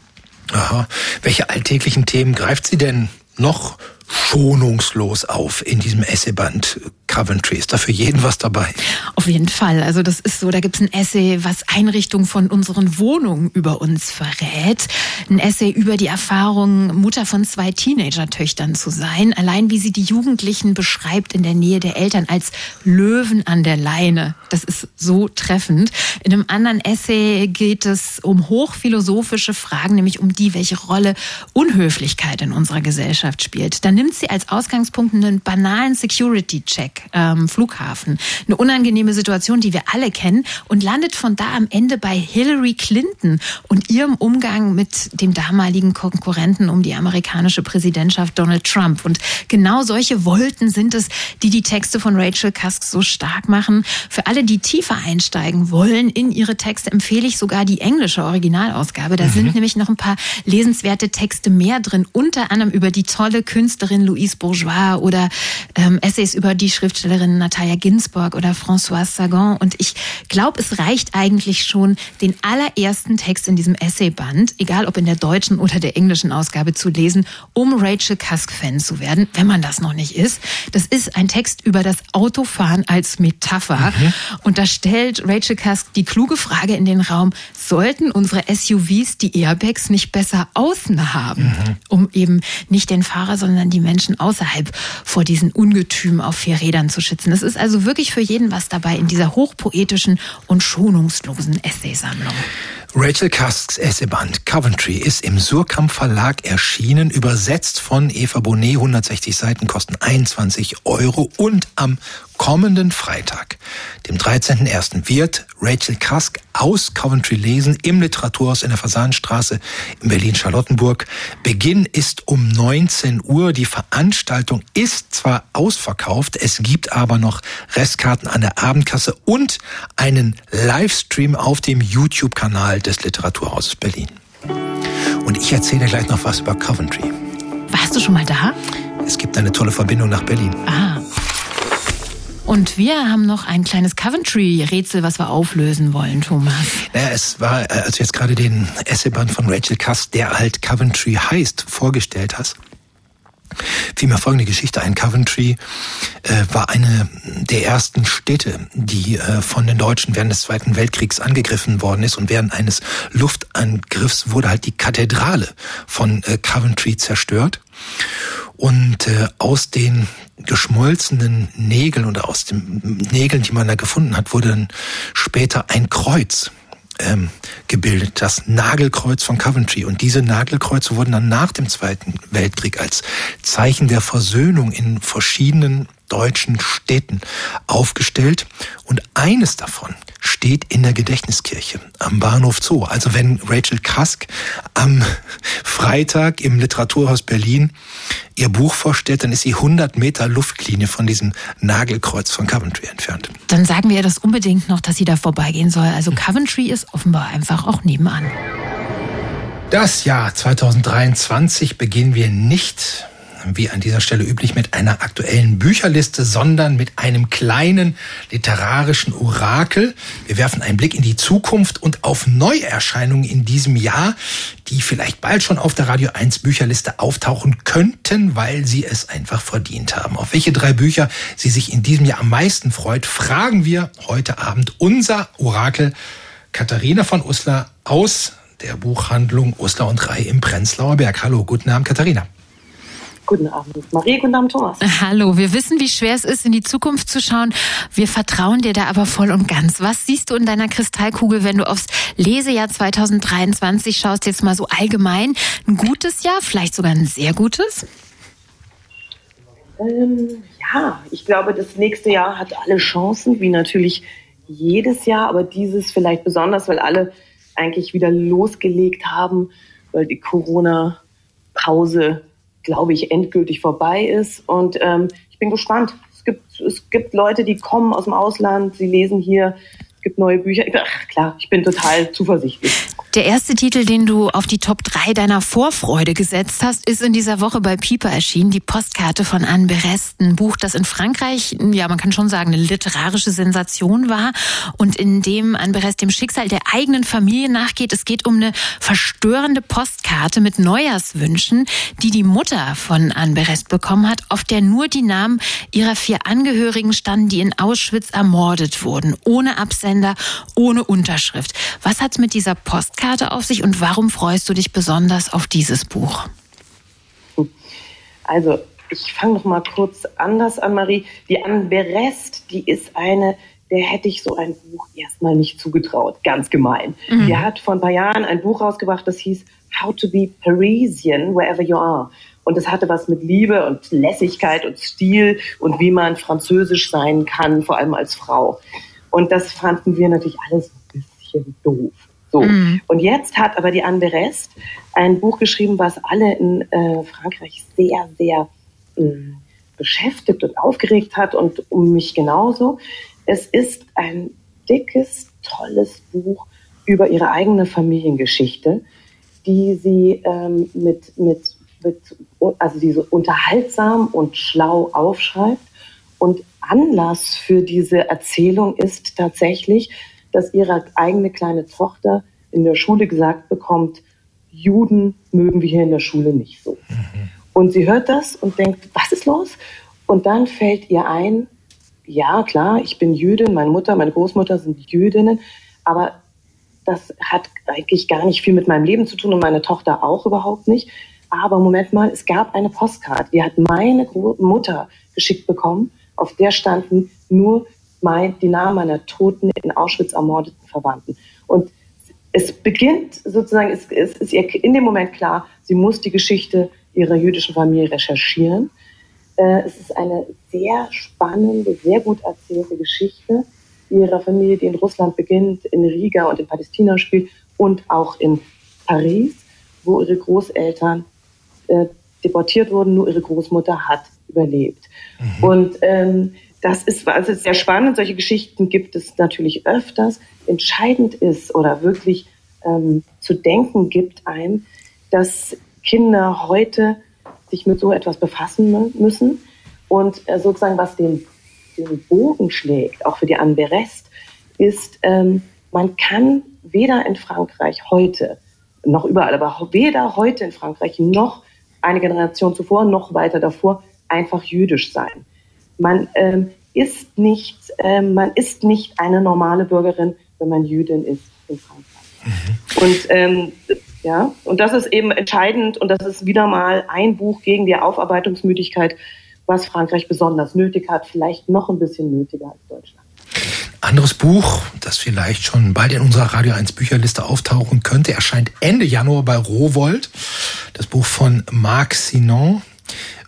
[0.52, 0.86] Aha.
[1.22, 3.78] Welche alltäglichen Themen greift sie denn noch
[4.14, 7.56] schonungslos auf in diesem Essayband Coventry.
[7.56, 8.74] Ist da für jeden was dabei?
[9.14, 9.82] Auf jeden Fall.
[9.82, 13.80] Also das ist so, da gibt es ein Essay, was Einrichtung von unseren Wohnungen über
[13.80, 14.88] uns verrät.
[15.30, 19.32] Ein Essay über die Erfahrung, Mutter von zwei Teenager-Töchtern zu sein.
[19.32, 22.52] Allein wie sie die Jugendlichen beschreibt in der Nähe der Eltern als
[22.84, 24.34] Löwen an der Leine.
[24.50, 25.90] Das ist so treffend.
[26.22, 31.14] In einem anderen Essay geht es um hochphilosophische Fragen, nämlich um die, welche Rolle
[31.52, 33.84] Unhöflichkeit in unserer Gesellschaft spielt.
[33.84, 38.18] Da nimmt sie als Ausgangspunkt einen banalen Security-Check ähm, Flughafen.
[38.46, 42.74] Eine unangenehme Situation, die wir alle kennen und landet von da am Ende bei Hillary
[42.74, 49.06] Clinton und ihrem Umgang mit dem damaligen Konkurrenten um die amerikanische Präsidentschaft Donald Trump.
[49.06, 51.08] Und genau solche Wolten sind es,
[51.42, 53.86] die die Texte von Rachel Cusk so stark machen.
[54.10, 59.16] Für alle, die tiefer einsteigen wollen in ihre Texte, empfehle ich sogar die englische Originalausgabe.
[59.16, 59.30] Da mhm.
[59.30, 63.83] sind nämlich noch ein paar lesenswerte Texte mehr drin, unter anderem über die tolle Künstlerin
[63.90, 65.28] Louise Bourgeois oder
[65.74, 69.56] ähm, Essays über die Schrift Schriftstellerin Natalia Ginsburg oder Françoise Sagan.
[69.56, 69.94] Und ich
[70.28, 75.16] glaube, es reicht eigentlich schon, den allerersten Text in diesem Essayband, egal ob in der
[75.16, 79.80] deutschen oder der englischen Ausgabe, zu lesen, um Rachel Cusk-Fan zu werden, wenn man das
[79.80, 80.40] noch nicht ist.
[80.72, 83.92] Das ist ein Text über das Autofahren als Metapher.
[83.98, 84.12] Mhm.
[84.44, 89.40] Und da stellt Rachel Cusk die kluge Frage in den Raum, sollten unsere SUVs die
[89.40, 91.76] Airbags nicht besser außen haben, mhm.
[91.88, 94.70] um eben nicht den Fahrer, sondern die Menschen außerhalb
[95.04, 97.32] vor diesen Ungetümen auf vier Rädern zu schützen.
[97.32, 102.34] Es ist also wirklich für jeden was dabei in dieser hochpoetischen und schonungslosen Essaysammlung.
[102.96, 109.66] Rachel Cusks Essayband Coventry ist im Surkamp Verlag erschienen, übersetzt von Eva Bonet, 160 Seiten,
[109.66, 111.98] kosten 21 Euro und am
[112.36, 113.58] kommenden Freitag,
[114.08, 119.60] dem 13.01., wird Rachel Cusk aus Coventry lesen im Literaturhaus in der Fasanstraße
[120.00, 121.06] in Berlin-Charlottenburg.
[121.42, 123.52] Beginn ist um 19 Uhr.
[123.52, 127.40] Die Veranstaltung ist zwar ausverkauft, es gibt aber noch
[127.74, 129.58] Restkarten an der Abendkasse und
[129.96, 134.08] einen Livestream auf dem YouTube-Kanal des Literaturhauses Berlin.
[135.24, 137.12] Und ich erzähle gleich noch was über Coventry.
[137.70, 138.52] Warst du schon mal da?
[139.06, 140.54] Es gibt eine tolle Verbindung nach Berlin.
[140.66, 141.03] Ah.
[142.54, 146.54] Und wir haben noch ein kleines Coventry-Rätsel, was wir auflösen wollen, Thomas.
[146.92, 150.62] Naja, es war, äh, als du jetzt gerade den Essayband von Rachel Cusk, der halt
[150.62, 152.54] Coventry heißt, vorgestellt hast,
[153.96, 154.94] fiel mir folgende Geschichte ein.
[154.94, 155.56] Coventry
[156.22, 157.08] äh, war eine
[157.40, 162.16] der ersten Städte, die äh, von den Deutschen während des Zweiten Weltkriegs angegriffen worden ist.
[162.16, 165.48] Und während eines Luftangriffs wurde halt die Kathedrale
[165.88, 167.60] von äh, Coventry zerstört.
[168.56, 170.06] Und äh, aus den
[170.38, 174.68] geschmolzenen Nägeln oder aus den Nägeln, die man da gefunden hat, wurde dann
[175.12, 176.50] später ein Kreuz
[177.00, 177.30] ähm,
[177.66, 179.84] gebildet, das Nagelkreuz von Coventry.
[179.84, 183.02] Und diese Nagelkreuze wurden dann nach dem Zweiten Weltkrieg als
[183.42, 187.20] Zeichen der Versöhnung in verschiedenen deutschen Städten
[187.66, 188.46] aufgestellt.
[188.84, 189.94] Und eines davon
[190.24, 192.84] steht in der Gedächtniskirche am Bahnhof Zoo.
[192.84, 194.26] Also wenn Rachel Kask
[194.72, 195.02] am
[195.62, 197.72] Freitag im Literaturhaus Berlin
[198.34, 203.28] ihr Buch vorstellt, dann ist sie 100 Meter Luftlinie von diesem Nagelkreuz von Coventry entfernt.
[203.48, 205.86] Dann sagen wir ihr das unbedingt noch, dass sie da vorbeigehen soll.
[205.86, 208.24] Also Coventry ist offenbar einfach auch nebenan.
[209.70, 213.06] Das Jahr 2023 beginnen wir nicht
[213.52, 217.96] wie an dieser Stelle üblich, mit einer aktuellen Bücherliste, sondern mit einem kleinen
[218.30, 219.94] literarischen Orakel.
[220.26, 224.16] Wir werfen einen Blick in die Zukunft und auf Neuerscheinungen in diesem Jahr,
[224.68, 229.42] die vielleicht bald schon auf der Radio 1 Bücherliste auftauchen könnten, weil sie es einfach
[229.42, 230.16] verdient haben.
[230.16, 234.38] Auf welche drei Bücher sie sich in diesem Jahr am meisten freut, fragen wir heute
[234.38, 235.92] Abend unser Orakel
[236.52, 241.22] Katharina von Uslar aus der Buchhandlung Uslar und Rei im Prenzlauer Berg.
[241.22, 242.26] Hallo, guten Abend, Katharina.
[243.26, 244.18] Guten Abend, Marie.
[244.18, 244.78] Guten Abend, Thomas.
[245.00, 245.38] Hallo.
[245.38, 247.54] Wir wissen, wie schwer es ist, in die Zukunft zu schauen.
[247.92, 249.80] Wir vertrauen dir da aber voll und ganz.
[249.80, 254.66] Was siehst du in deiner Kristallkugel, wenn du aufs Lesejahr 2023 schaust, jetzt mal so
[254.66, 255.32] allgemein?
[255.66, 257.86] Ein gutes Jahr, vielleicht sogar ein sehr gutes?
[259.80, 264.02] Ähm, ja, ich glaube, das nächste Jahr hat alle Chancen, wie natürlich
[264.46, 267.14] jedes Jahr, aber dieses vielleicht besonders, weil alle
[267.54, 269.48] eigentlich wieder losgelegt haben,
[269.92, 272.20] weil die Corona-Pause
[272.64, 274.48] glaube ich, endgültig vorbei ist.
[274.48, 275.94] Und ähm, ich bin gespannt.
[276.12, 279.56] Es gibt, es gibt Leute, die kommen aus dem Ausland, sie lesen hier
[280.04, 280.64] gibt neue Bücher.
[280.74, 282.72] Ach klar, ich bin total zuversichtlich.
[283.14, 287.12] Der erste Titel, den du auf die Top 3 deiner Vorfreude gesetzt hast, ist in
[287.12, 288.50] dieser Woche bei Pieper erschienen.
[288.50, 290.20] Die Postkarte von Anne Berest.
[290.20, 294.32] Ein Buch, das in Frankreich, ja, man kann schon sagen, eine literarische Sensation war
[294.78, 297.92] und in dem Anne Berest dem Schicksal der eigenen Familie nachgeht.
[297.92, 301.66] Es geht um eine verstörende Postkarte mit Neujahrswünschen,
[302.02, 305.40] die die Mutter von Anne Berest bekommen hat, auf der nur die Namen
[305.70, 309.14] ihrer vier Angehörigen standen, die in Auschwitz ermordet wurden.
[309.24, 309.93] Ohne Absender,
[310.54, 311.52] ohne Unterschrift.
[311.82, 315.46] Was hat's mit dieser Postkarte Postkarte auf sich und warum freust du dich besonders auf
[315.46, 316.28] dieses Buch?
[318.24, 318.58] Also,
[318.90, 321.04] ich fange noch mal kurz anders an, Marie.
[321.28, 323.36] Die Anne Berest, die ist eine,
[323.70, 326.22] der hätte ich so ein Buch erstmal nicht zugetraut.
[326.24, 326.94] Ganz gemein.
[327.08, 327.26] Mhm.
[327.26, 329.44] Die hat vor ein paar Jahren ein Buch rausgebracht, das hieß
[329.82, 332.10] How to be Parisian wherever you are.
[332.44, 337.24] Und es hatte was mit Liebe und Lässigkeit und Stil und wie man französisch sein
[337.24, 338.60] kann, vor allem als Frau.
[339.14, 341.92] Und das fanden wir natürlich alles ein bisschen doof.
[342.32, 342.42] So.
[342.42, 342.80] Mhm.
[342.88, 344.50] Und jetzt hat aber die Anne Berest
[344.92, 348.48] ein Buch geschrieben, was alle in äh, Frankreich sehr, sehr
[348.96, 349.36] mh, mm,
[349.76, 352.78] beschäftigt und aufgeregt hat und um mich genauso.
[353.24, 354.30] Es ist ein
[354.68, 356.46] dickes, tolles Buch
[356.86, 358.82] über ihre eigene Familiengeschichte,
[359.46, 362.00] die sie ähm, mit, mit, mit,
[362.58, 365.62] also die so unterhaltsam und schlau aufschreibt.
[366.18, 369.90] Und Anlass für diese Erzählung ist tatsächlich,
[370.32, 374.02] dass ihre eigene kleine Tochter in der Schule gesagt bekommt,
[374.50, 376.78] Juden mögen wir hier in der Schule nicht so.
[376.88, 377.30] Mhm.
[377.52, 379.56] Und sie hört das und denkt, was ist los?
[380.06, 381.46] Und dann fällt ihr ein,
[382.06, 385.40] ja klar, ich bin Jüdin, meine Mutter, meine Großmutter sind Jüdinnen,
[385.84, 386.20] aber
[386.84, 390.26] das hat eigentlich gar nicht viel mit meinem Leben zu tun und meine Tochter auch
[390.26, 390.90] überhaupt nicht.
[391.30, 394.06] Aber Moment mal, es gab eine Postkarte, die hat meine
[394.38, 395.90] Mutter geschickt bekommen,
[396.24, 397.66] auf der standen nur
[398.00, 401.18] mein, die Namen meiner toten, in Auschwitz ermordeten Verwandten.
[401.46, 401.70] Und
[402.32, 406.70] es beginnt sozusagen, es, es ist ihr in dem Moment klar, sie muss die Geschichte
[406.94, 408.70] ihrer jüdischen Familie recherchieren.
[409.36, 413.44] Äh, es ist eine sehr spannende, sehr gut erzählte Geschichte
[413.90, 418.40] ihrer Familie, die in Russland beginnt, in Riga und in Palästina spielt und auch in
[418.86, 419.34] Paris,
[419.84, 421.04] wo ihre Großeltern
[421.68, 421.86] äh,
[422.24, 424.88] deportiert wurden, nur ihre Großmutter hat überlebt.
[425.18, 425.44] Mhm.
[425.44, 427.96] Und ähm, das ist also sehr spannend.
[427.96, 430.18] Solche Geschichten gibt es natürlich öfters.
[430.46, 432.26] Entscheidend ist oder wirklich
[432.64, 434.66] ähm, zu denken gibt einem,
[435.10, 436.96] dass Kinder heute
[437.50, 439.40] sich mit so etwas befassen müssen
[439.88, 441.26] und äh, sozusagen was den,
[441.76, 444.08] den Bogen schlägt, auch für die Anne Berest,
[444.56, 448.38] ist, ähm, man kann weder in Frankreich heute
[448.84, 451.42] noch überall, aber weder heute in Frankreich noch
[451.82, 455.24] eine Generation zuvor noch weiter davor einfach jüdisch sein.
[455.78, 461.22] Man ähm, ist nicht, ähm, man ist nicht eine normale Bürgerin, wenn man Jüdin ist
[461.48, 461.94] in Frankreich.
[462.24, 462.82] Mhm.
[462.82, 463.52] Und ähm,
[464.02, 467.76] ja, und das ist eben entscheidend und das ist wieder mal ein Buch gegen die
[467.76, 468.96] Aufarbeitungsmüdigkeit,
[469.46, 473.06] was Frankreich besonders nötig hat, vielleicht noch ein bisschen nötiger als Deutschland.
[473.80, 478.86] Anderes Buch, das vielleicht schon bald in unserer Radio 1 Bücherliste auftauchen könnte, erscheint Ende
[478.86, 480.10] Januar bei Rowold.
[480.72, 482.62] Das Buch von Marc Sinon,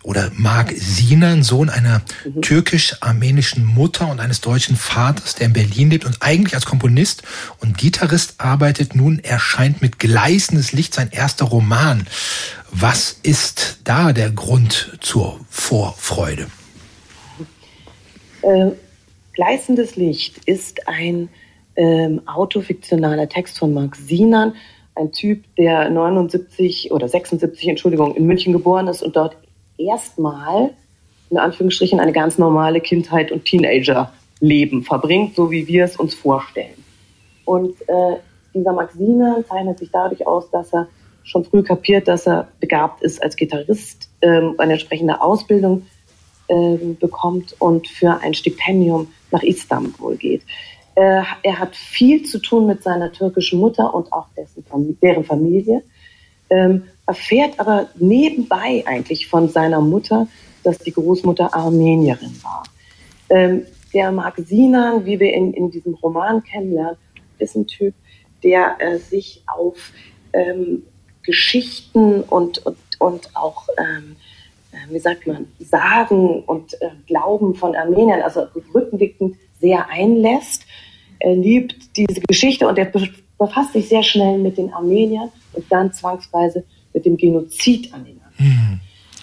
[0.07, 2.41] oder Mark Sinan, Sohn einer mhm.
[2.41, 7.23] türkisch-armenischen Mutter und eines deutschen Vaters, der in Berlin lebt und eigentlich als Komponist
[7.59, 8.95] und Gitarrist arbeitet.
[8.95, 12.07] Nun erscheint mit gleißendes Licht sein erster Roman.
[12.71, 16.47] Was ist da der Grund zur Vorfreude?
[18.43, 18.71] Äh,
[19.33, 21.27] gleißendes Licht ist ein
[21.75, 24.53] ähm, autofiktionaler Text von Mark Sinan,
[24.95, 29.35] ein Typ, der 79 oder 76, Entschuldigung, in München geboren ist und dort
[29.77, 30.71] erstmal
[31.29, 36.83] in Anführungsstrichen eine ganz normale Kindheit und Teenagerleben verbringt, so wie wir es uns vorstellen.
[37.45, 38.17] Und äh,
[38.53, 40.87] dieser Maxine zeichnet sich dadurch aus, dass er
[41.23, 45.85] schon früh kapiert, dass er begabt ist als Gitarrist, ähm, eine entsprechende Ausbildung
[46.47, 50.43] ähm, bekommt und für ein Stipendium nach Istanbul geht.
[50.95, 54.65] Äh, er hat viel zu tun mit seiner türkischen Mutter und auch dessen,
[55.01, 55.83] deren Familie.
[56.49, 60.27] Ähm, erfährt aber nebenbei eigentlich von seiner Mutter,
[60.63, 62.63] dass die Großmutter Armenierin war.
[63.29, 66.97] Ähm, der Mark Sinan, wie wir in, in diesem Roman kennenlernen,
[67.39, 67.93] ist ein Typ,
[68.43, 69.91] der äh, sich auf
[70.33, 70.83] ähm,
[71.23, 74.15] Geschichten und, und, und auch, ähm,
[74.71, 80.63] äh, wie sagt man, Sagen und äh, Glauben von Armeniern, also rückblickend sehr einlässt.
[81.19, 82.91] Er liebt diese Geschichte und er
[83.37, 88.21] befasst sich sehr schnell mit den Armeniern und dann zwangsweise mit dem Genozid an den
[88.21, 88.37] Armeniern.
[88.37, 88.79] Mhm.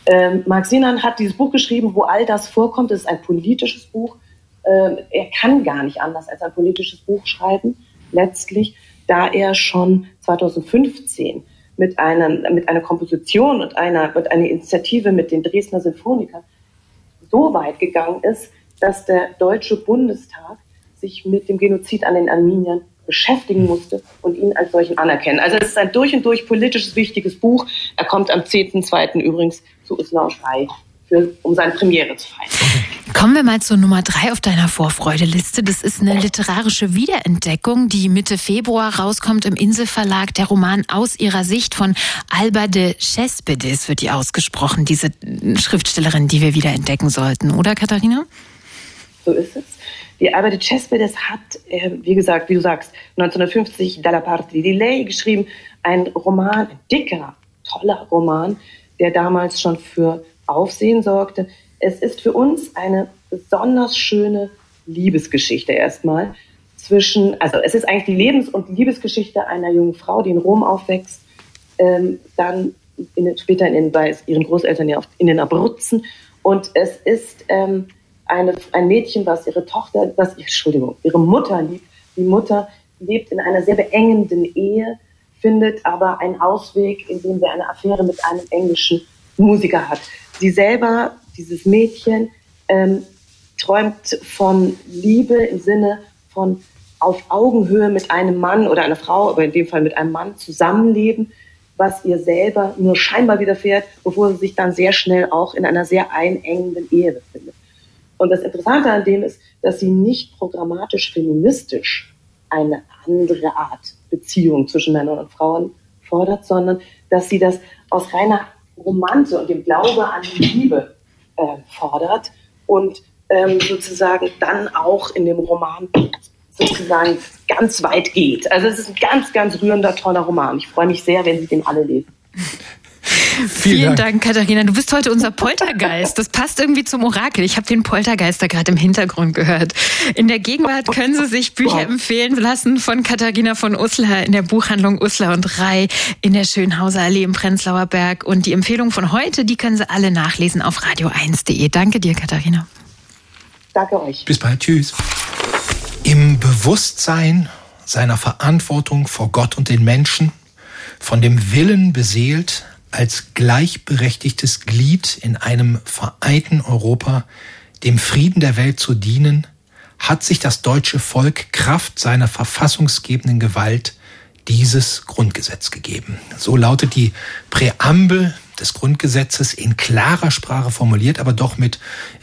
[0.06, 2.90] Ähm, Mark Sinan hat dieses Buch geschrieben, wo all das vorkommt.
[2.90, 4.16] Es ist ein politisches Buch.
[4.64, 7.76] äh, er kann gar nicht anders als ein politisches Buch schreiben,
[8.12, 11.42] letztlich, da er schon 2015
[11.76, 16.42] mit einer, mit einer Komposition und einer, mit einer Initiative mit den Dresdner Sinfonikern
[17.30, 20.58] so weit gegangen ist, dass der Deutsche Bundestag
[20.96, 25.40] sich mit dem Genozid an den Armeniern beschäftigen musste und ihn als solchen anerkennen.
[25.40, 27.66] Also es ist ein durch und durch politisches wichtiges Buch.
[27.96, 29.20] Er kommt am 10.2.
[29.20, 30.66] übrigens zu frei,
[31.08, 32.84] für, um seine Premiere zu feiern.
[33.12, 35.62] Kommen wir mal zur Nummer drei auf deiner Vorfreudeliste.
[35.62, 40.32] Das ist eine literarische Wiederentdeckung, die Mitte Februar rauskommt im Inselverlag.
[40.34, 41.94] Der Roman aus ihrer Sicht von
[42.30, 45.10] Alba de Cespedes wird die ausgesprochen, diese
[45.56, 48.24] Schriftstellerin, die wir wiederentdecken sollten, oder Katharina?
[49.24, 49.64] So ist es.
[50.20, 55.02] Die Albert Cespedes hat, äh, wie gesagt, wie du sagst, 1950 Dalla parte di lei
[55.02, 55.46] geschrieben,
[55.82, 58.56] ein Roman, ein dicker, toller Roman,
[59.00, 61.48] der damals schon für Aufsehen sorgte.
[61.80, 64.50] Es ist für uns eine besonders schöne
[64.86, 66.34] Liebesgeschichte erstmal
[66.76, 70.62] zwischen, also es ist eigentlich die Lebens- und Liebesgeschichte einer jungen Frau, die in Rom
[70.62, 71.22] aufwächst,
[71.78, 72.74] ähm, dann
[73.14, 76.04] in, später in, bei ihren Großeltern in den Abruzzen.
[76.42, 77.88] Und es ist ähm,
[78.26, 81.86] eine, ein Mädchen, was ihre Tochter, was, Entschuldigung, ihre Mutter liebt.
[82.16, 82.68] Die Mutter
[83.00, 84.98] lebt in einer sehr beengenden Ehe,
[85.40, 89.02] findet aber einen Ausweg, indem sie eine Affäre mit einem englischen
[89.36, 90.00] Musiker hat.
[90.38, 92.30] Sie selber, dieses Mädchen,
[92.68, 93.02] ähm,
[93.58, 96.00] träumt von Liebe im Sinne
[96.32, 96.62] von
[96.98, 100.36] auf Augenhöhe mit einem Mann oder einer Frau, aber in dem Fall mit einem Mann
[100.36, 101.32] zusammenleben,
[101.76, 105.84] was ihr selber nur scheinbar widerfährt, bevor sie sich dann sehr schnell auch in einer
[105.84, 107.54] sehr einengenden Ehe befindet.
[108.18, 112.14] Und das Interessante an dem ist, dass sie nicht programmatisch feministisch
[112.48, 115.72] eine andere Art Beziehung zwischen Männern und Frauen
[116.02, 117.58] fordert, sondern dass sie das
[117.90, 118.40] aus reiner
[118.76, 120.94] Romanze und dem Glaube an die Liebe
[121.36, 122.30] äh, fordert
[122.66, 125.88] und ähm, sozusagen dann auch in dem Roman
[126.50, 128.50] sozusagen ganz weit geht.
[128.52, 130.58] Also es ist ein ganz, ganz rührender, toller Roman.
[130.58, 132.12] Ich freue mich sehr, wenn Sie den alle lesen.
[133.34, 133.98] Vielen, Vielen Dank.
[133.98, 134.22] Dank.
[134.22, 134.64] Katharina.
[134.64, 136.18] Du bist heute unser Poltergeist.
[136.18, 137.44] Das passt irgendwie zum Orakel.
[137.44, 139.72] Ich habe den Poltergeister gerade im Hintergrund gehört.
[140.14, 144.42] In der Gegenwart können Sie sich Bücher empfehlen lassen von Katharina von Uslar in der
[144.42, 145.88] Buchhandlung Uslar und Rai
[146.20, 148.24] in der Schönhauser Allee im Prenzlauer Berg.
[148.24, 151.68] Und die Empfehlung von heute, die können Sie alle nachlesen auf radio1.de.
[151.68, 152.66] Danke dir, Katharina.
[153.72, 154.24] Danke euch.
[154.24, 154.60] Bis bald.
[154.60, 154.94] Tschüss.
[156.04, 157.48] Im Bewusstsein
[157.84, 160.32] seiner Verantwortung vor Gott und den Menschen,
[161.00, 162.64] von dem Willen beseelt,
[162.94, 167.24] als gleichberechtigtes Glied in einem vereinten Europa
[167.82, 169.46] dem Frieden der Welt zu dienen,
[169.98, 173.94] hat sich das deutsche Volk Kraft seiner verfassungsgebenden Gewalt
[174.46, 176.18] dieses Grundgesetz gegeben.
[176.38, 177.12] So lautet die
[177.50, 181.78] Präambel des Grundgesetzes in klarer Sprache formuliert, aber doch mit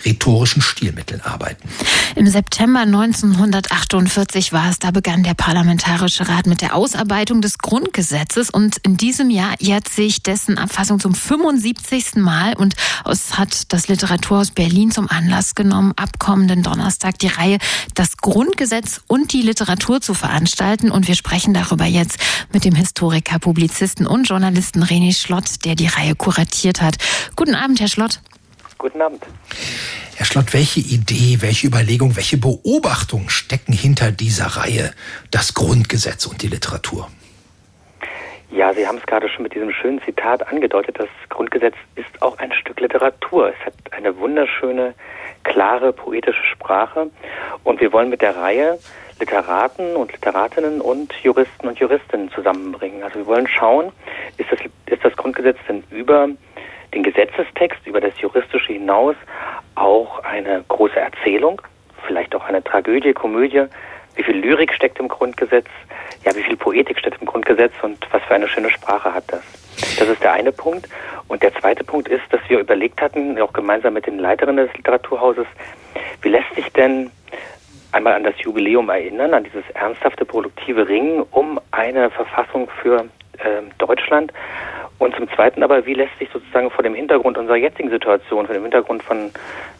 [0.06, 1.70] rhetorischen Stilmitteln arbeiten.
[2.16, 8.50] Im September 1948 war es, da begann der Parlamentarische Rat mit der Ausarbeitung des Grundgesetzes
[8.50, 12.16] und in diesem Jahr jährt sich dessen Abfassung zum 75.
[12.16, 17.58] Mal und es hat das Literaturhaus Berlin zum Anlass genommen, ab kommenden Donnerstag die Reihe
[17.96, 22.18] Das Grundgesetz und die Literatur zu veranstalten und wir sprechen darüber jetzt
[22.54, 26.96] mit dem Historiker, Publizisten und Journalisten René Schlott, der die Reihe kuratiert hat.
[27.36, 28.20] Guten Abend, Herr Schlott.
[28.78, 29.26] Guten Abend.
[30.16, 34.94] Herr Schlott, welche Idee, welche Überlegung, welche Beobachtung stecken hinter dieser Reihe,
[35.32, 37.10] das Grundgesetz und die Literatur?
[38.52, 41.00] Ja, Sie haben es gerade schon mit diesem schönen Zitat angedeutet.
[41.00, 43.50] Das Grundgesetz ist auch ein Stück Literatur.
[43.50, 44.94] Es hat eine wunderschöne,
[45.44, 47.10] klare, poetische Sprache.
[47.64, 48.78] Und wir wollen mit der Reihe
[49.22, 53.04] Literaten und Literatinnen und Juristen und Juristinnen zusammenbringen.
[53.04, 53.92] Also wir wollen schauen,
[54.38, 56.28] ist das, ist das Grundgesetz denn über
[56.94, 59.16] den Gesetzestext, über das Juristische hinaus
[59.76, 61.62] auch eine große Erzählung,
[62.06, 63.66] vielleicht auch eine Tragödie, Komödie,
[64.16, 65.68] wie viel Lyrik steckt im Grundgesetz,
[66.26, 69.42] ja, wie viel Poetik steckt im Grundgesetz und was für eine schöne Sprache hat das.
[69.98, 70.90] Das ist der eine Punkt.
[71.28, 74.76] Und der zweite Punkt ist, dass wir überlegt hatten, auch gemeinsam mit den Leiterinnen des
[74.76, 75.48] Literaturhauses,
[76.22, 77.10] wie lässt sich denn
[77.92, 83.06] einmal an das Jubiläum erinnern, an dieses ernsthafte, produktive Ringen um eine Verfassung für
[83.38, 84.32] äh, Deutschland.
[84.98, 88.54] Und zum Zweiten aber, wie lässt sich sozusagen vor dem Hintergrund unserer jetzigen Situation, vor
[88.54, 89.32] dem Hintergrund von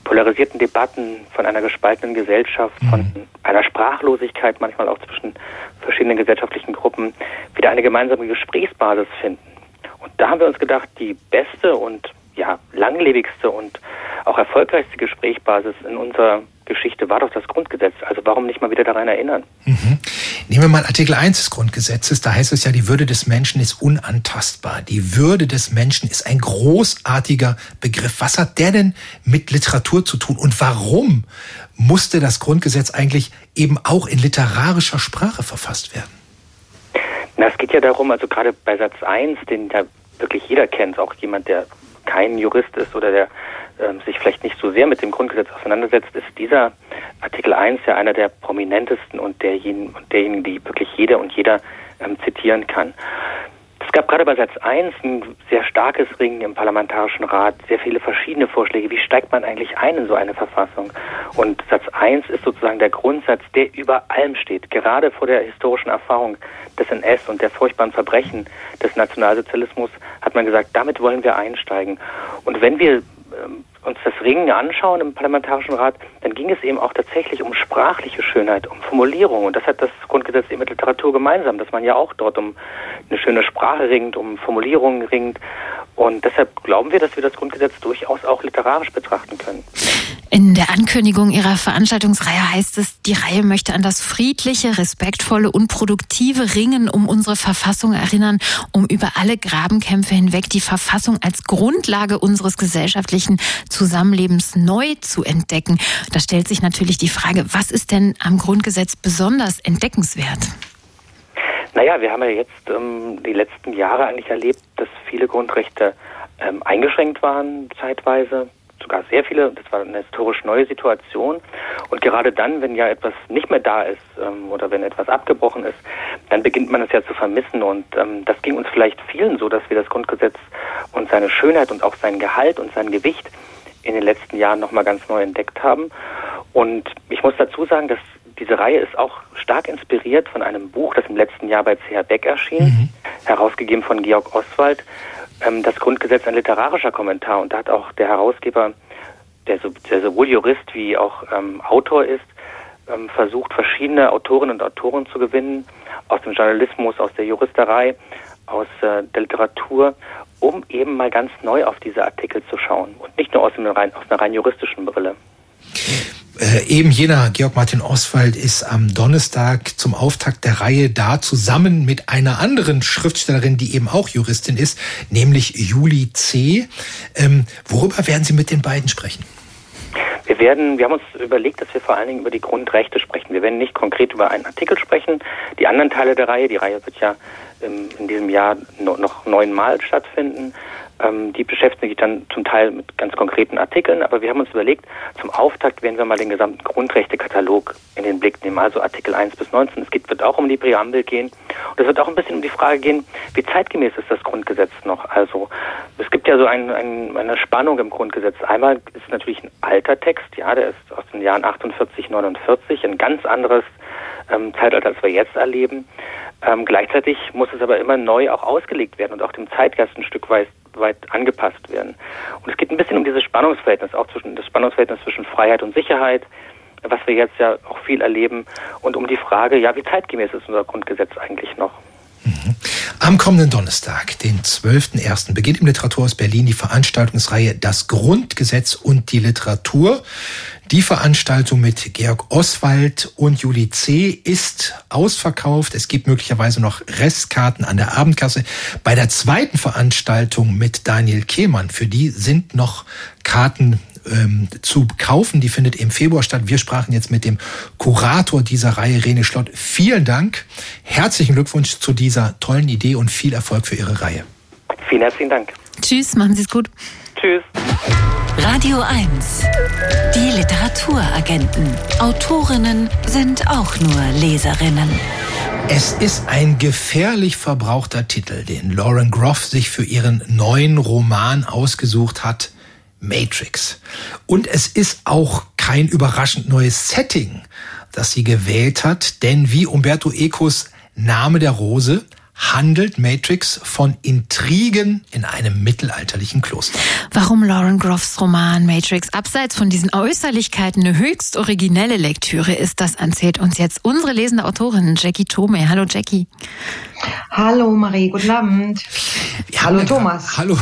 [0.04, 2.90] polarisierten Debatten, von einer gespaltenen Gesellschaft, mhm.
[2.90, 5.36] von einer Sprachlosigkeit manchmal auch zwischen
[5.82, 7.14] verschiedenen gesellschaftlichen Gruppen,
[7.56, 9.52] wieder eine gemeinsame Gesprächsbasis finden.
[10.00, 12.12] Und da haben wir uns gedacht, die beste und
[12.42, 13.80] ja, langlebigste und
[14.26, 17.94] auch erfolgreichste Gesprächsbasis in unserer Geschichte war doch das Grundgesetz.
[18.08, 19.44] Also warum nicht mal wieder daran erinnern?
[19.66, 20.00] Mhm.
[20.48, 23.62] Nehmen wir mal Artikel 1 des Grundgesetzes, da heißt es ja, die Würde des Menschen
[23.62, 24.82] ist unantastbar.
[24.82, 28.22] Die Würde des Menschen ist ein großartiger Begriff.
[28.22, 31.26] Was hat der denn mit Literatur zu tun und warum
[31.76, 36.10] musste das Grundgesetz eigentlich eben auch in literarischer Sprache verfasst werden?
[37.38, 39.84] Na, es geht ja darum, also gerade bei Satz 1, den ja
[40.20, 41.66] wirklich jeder kennt, auch jemand, der
[42.06, 43.28] kein Jurist ist oder der
[43.80, 46.72] ähm, sich vielleicht nicht so sehr mit dem Grundgesetz auseinandersetzt, ist dieser
[47.22, 51.62] Artikel 1 ja einer der prominentesten und derjenigen, derjenigen die wirklich jeder und jeder
[52.00, 52.94] ähm, zitieren kann.
[53.92, 58.00] Es gab gerade bei Satz 1 ein sehr starkes Ringen im Parlamentarischen Rat, sehr viele
[58.00, 58.90] verschiedene Vorschläge.
[58.90, 60.94] Wie steigt man eigentlich ein in so eine Verfassung?
[61.36, 64.72] Und Satz 1 ist sozusagen der Grundsatz, der über allem steht.
[64.72, 66.38] Gerade vor der historischen Erfahrung
[66.80, 68.46] des NS und der furchtbaren Verbrechen
[68.82, 69.90] des Nationalsozialismus
[70.22, 72.00] hat man gesagt, damit wollen wir einsteigen.
[72.46, 72.94] Und wenn wir
[73.44, 77.54] ähm, uns das Ringen anschauen im Parlamentarischen Rat, dann ging es eben auch tatsächlich um
[77.54, 79.46] sprachliche Schönheit, um Formulierung.
[79.46, 82.56] Und das hat das Grundgesetz eben mit Literatur gemeinsam, dass man ja auch dort um
[83.10, 85.40] eine schöne Sprache ringt, um Formulierungen ringt.
[85.96, 89.64] Und deshalb glauben wir, dass wir das Grundgesetz durchaus auch literarisch betrachten können.
[90.34, 95.68] In der Ankündigung Ihrer Veranstaltungsreihe heißt es, die Reihe möchte an das friedliche, respektvolle und
[95.68, 98.40] produktive Ringen um unsere Verfassung erinnern,
[98.72, 103.42] um über alle Grabenkämpfe hinweg die Verfassung als Grundlage unseres gesellschaftlichen
[103.72, 105.80] Zusammenlebens neu zu entdecken.
[106.12, 110.40] Da stellt sich natürlich die Frage, was ist denn am Grundgesetz besonders entdeckenswert?
[111.74, 115.94] Naja, wir haben ja jetzt ähm, die letzten Jahre eigentlich erlebt, dass viele Grundrechte
[116.40, 118.50] ähm, eingeschränkt waren zeitweise
[118.82, 119.52] sogar sehr viele.
[119.52, 121.40] Das war eine historisch neue Situation.
[121.90, 125.66] Und gerade dann, wenn ja etwas nicht mehr da ist ähm, oder wenn etwas abgebrochen
[125.66, 125.78] ist,
[126.30, 127.64] dann beginnt man es ja zu vermissen.
[127.64, 130.36] Und ähm, das ging uns vielleicht vielen so, dass wir das Grundgesetz
[130.92, 133.30] und seine Schönheit und auch sein Gehalt und sein Gewicht
[133.84, 135.90] in den letzten Jahren nochmal ganz neu entdeckt haben.
[136.54, 138.00] Und ich muss dazu sagen, dass
[138.40, 142.04] diese Reihe ist auch stark inspiriert von einem Buch, das im letzten Jahr bei CH
[142.08, 142.90] Beck erschien, mhm.
[143.26, 144.84] herausgegeben von Georg Oswald,
[145.46, 147.40] ähm, das Grundgesetz ein literarischer Kommentar.
[147.40, 148.74] Und da hat auch der Herausgeber,
[149.48, 152.26] der, so, der sowohl Jurist wie auch ähm, Autor ist,
[152.92, 155.66] ähm, versucht, verschiedene Autorinnen und Autoren zu gewinnen,
[156.08, 157.96] aus dem Journalismus, aus der Juristerei,
[158.52, 159.96] aus äh, der Literatur,
[160.40, 163.72] um eben mal ganz neu auf diese Artikel zu schauen und nicht nur aus, einem
[163.72, 165.16] rein, aus einer rein juristischen Brille.
[166.40, 171.86] Äh, eben jener Georg Martin Oswald ist am Donnerstag zum Auftakt der Reihe da, zusammen
[171.86, 174.80] mit einer anderen Schriftstellerin, die eben auch Juristin ist,
[175.10, 176.68] nämlich Julie C.
[177.16, 179.24] Ähm, worüber werden Sie mit den beiden sprechen?
[180.26, 183.34] Wir werden, wir haben uns überlegt, dass wir vor allen Dingen über die Grundrechte sprechen.
[183.34, 185.20] Wir werden nicht konkret über einen Artikel sprechen.
[185.60, 187.16] Die anderen Teile der Reihe, die Reihe wird ja
[187.62, 190.54] in diesem Jahr noch neunmal stattfinden.
[191.02, 194.50] Ähm, die beschäftigen sich dann zum Teil mit ganz konkreten Artikeln, aber wir haben uns
[194.52, 194.86] überlegt,
[195.20, 199.36] zum Auftakt werden wir mal den gesamten Grundrechtekatalog in den Blick nehmen, also Artikel 1
[199.36, 199.84] bis 19.
[199.84, 202.42] Es geht, wird auch um die Präambel gehen und es wird auch ein bisschen um
[202.42, 205.06] die Frage gehen, wie zeitgemäß ist das Grundgesetz noch?
[205.10, 205.50] Also
[205.98, 208.36] es gibt ja so ein, ein, eine Spannung im Grundgesetz.
[208.44, 212.98] Einmal ist natürlich ein alter Text, ja, der ist aus den Jahren 48, 49, ein
[212.98, 213.64] ganz anderes
[214.32, 215.88] ähm, Zeitalter, als wir jetzt erleben.
[216.44, 220.04] Ähm, gleichzeitig muss es aber immer neu auch ausgelegt werden und auch dem Zeitgeist ein
[220.04, 221.96] Stück weit weit angepasst werden.
[222.44, 225.74] Und es geht ein bisschen um dieses Spannungsverhältnis, auch zwischen das Spannungsverhältnis zwischen Freiheit und
[225.74, 226.24] Sicherheit,
[226.84, 228.46] was wir jetzt ja auch viel erleben,
[228.82, 231.74] und um die Frage, ja, wie zeitgemäß ist unser Grundgesetz eigentlich noch?
[232.24, 232.56] Mhm.
[233.00, 239.20] Am kommenden Donnerstag, den 12.01., beginnt im Literaturhaus Berlin die Veranstaltungsreihe Das Grundgesetz und die
[239.20, 240.04] Literatur.
[240.70, 244.10] Die Veranstaltung mit Georg Oswald und Julie C.
[244.10, 245.76] ist ausverkauft.
[245.76, 248.44] Es gibt möglicherweise noch Restkarten an der Abendkasse.
[248.84, 252.86] Bei der zweiten Veranstaltung mit Daniel Kehmann, für die sind noch
[253.24, 253.80] Karten
[254.10, 255.42] ähm, zu kaufen.
[255.42, 256.44] Die findet im Februar statt.
[256.46, 257.38] Wir sprachen jetzt mit dem
[257.78, 259.50] Kurator dieser Reihe, Rene Schlott.
[259.54, 260.46] Vielen Dank.
[260.84, 264.24] Herzlichen Glückwunsch zu dieser tollen Idee und viel Erfolg für Ihre Reihe.
[264.90, 265.54] Vielen herzlichen Dank.
[265.82, 266.70] Tschüss, machen Sie es gut.
[267.20, 267.44] Tschüss.
[268.38, 269.44] Radio 1.
[270.16, 271.68] Die Literaturagenten.
[272.00, 274.90] Autorinnen sind auch nur Leserinnen.
[275.70, 282.24] Es ist ein gefährlich verbrauchter Titel, den Lauren Groff sich für ihren neuen Roman ausgesucht
[282.24, 282.52] hat.
[283.02, 283.80] Matrix.
[284.26, 287.42] Und es ist auch kein überraschend neues Setting,
[287.92, 292.06] das sie gewählt hat, denn wie Umberto Ecos Name der Rose
[292.42, 296.80] handelt Matrix von Intrigen in einem mittelalterlichen Kloster.
[297.12, 302.96] Warum Lauren Groffs Roman Matrix abseits von diesen Äußerlichkeiten eine höchst originelle Lektüre ist, das
[302.96, 305.70] erzählt uns jetzt unsere lesende Autorin Jackie Tome.
[305.70, 306.28] Hallo Jackie.
[307.30, 308.84] Hallo Marie, guten Abend.
[309.58, 310.38] Hallo Thomas.
[310.38, 310.58] Hallo.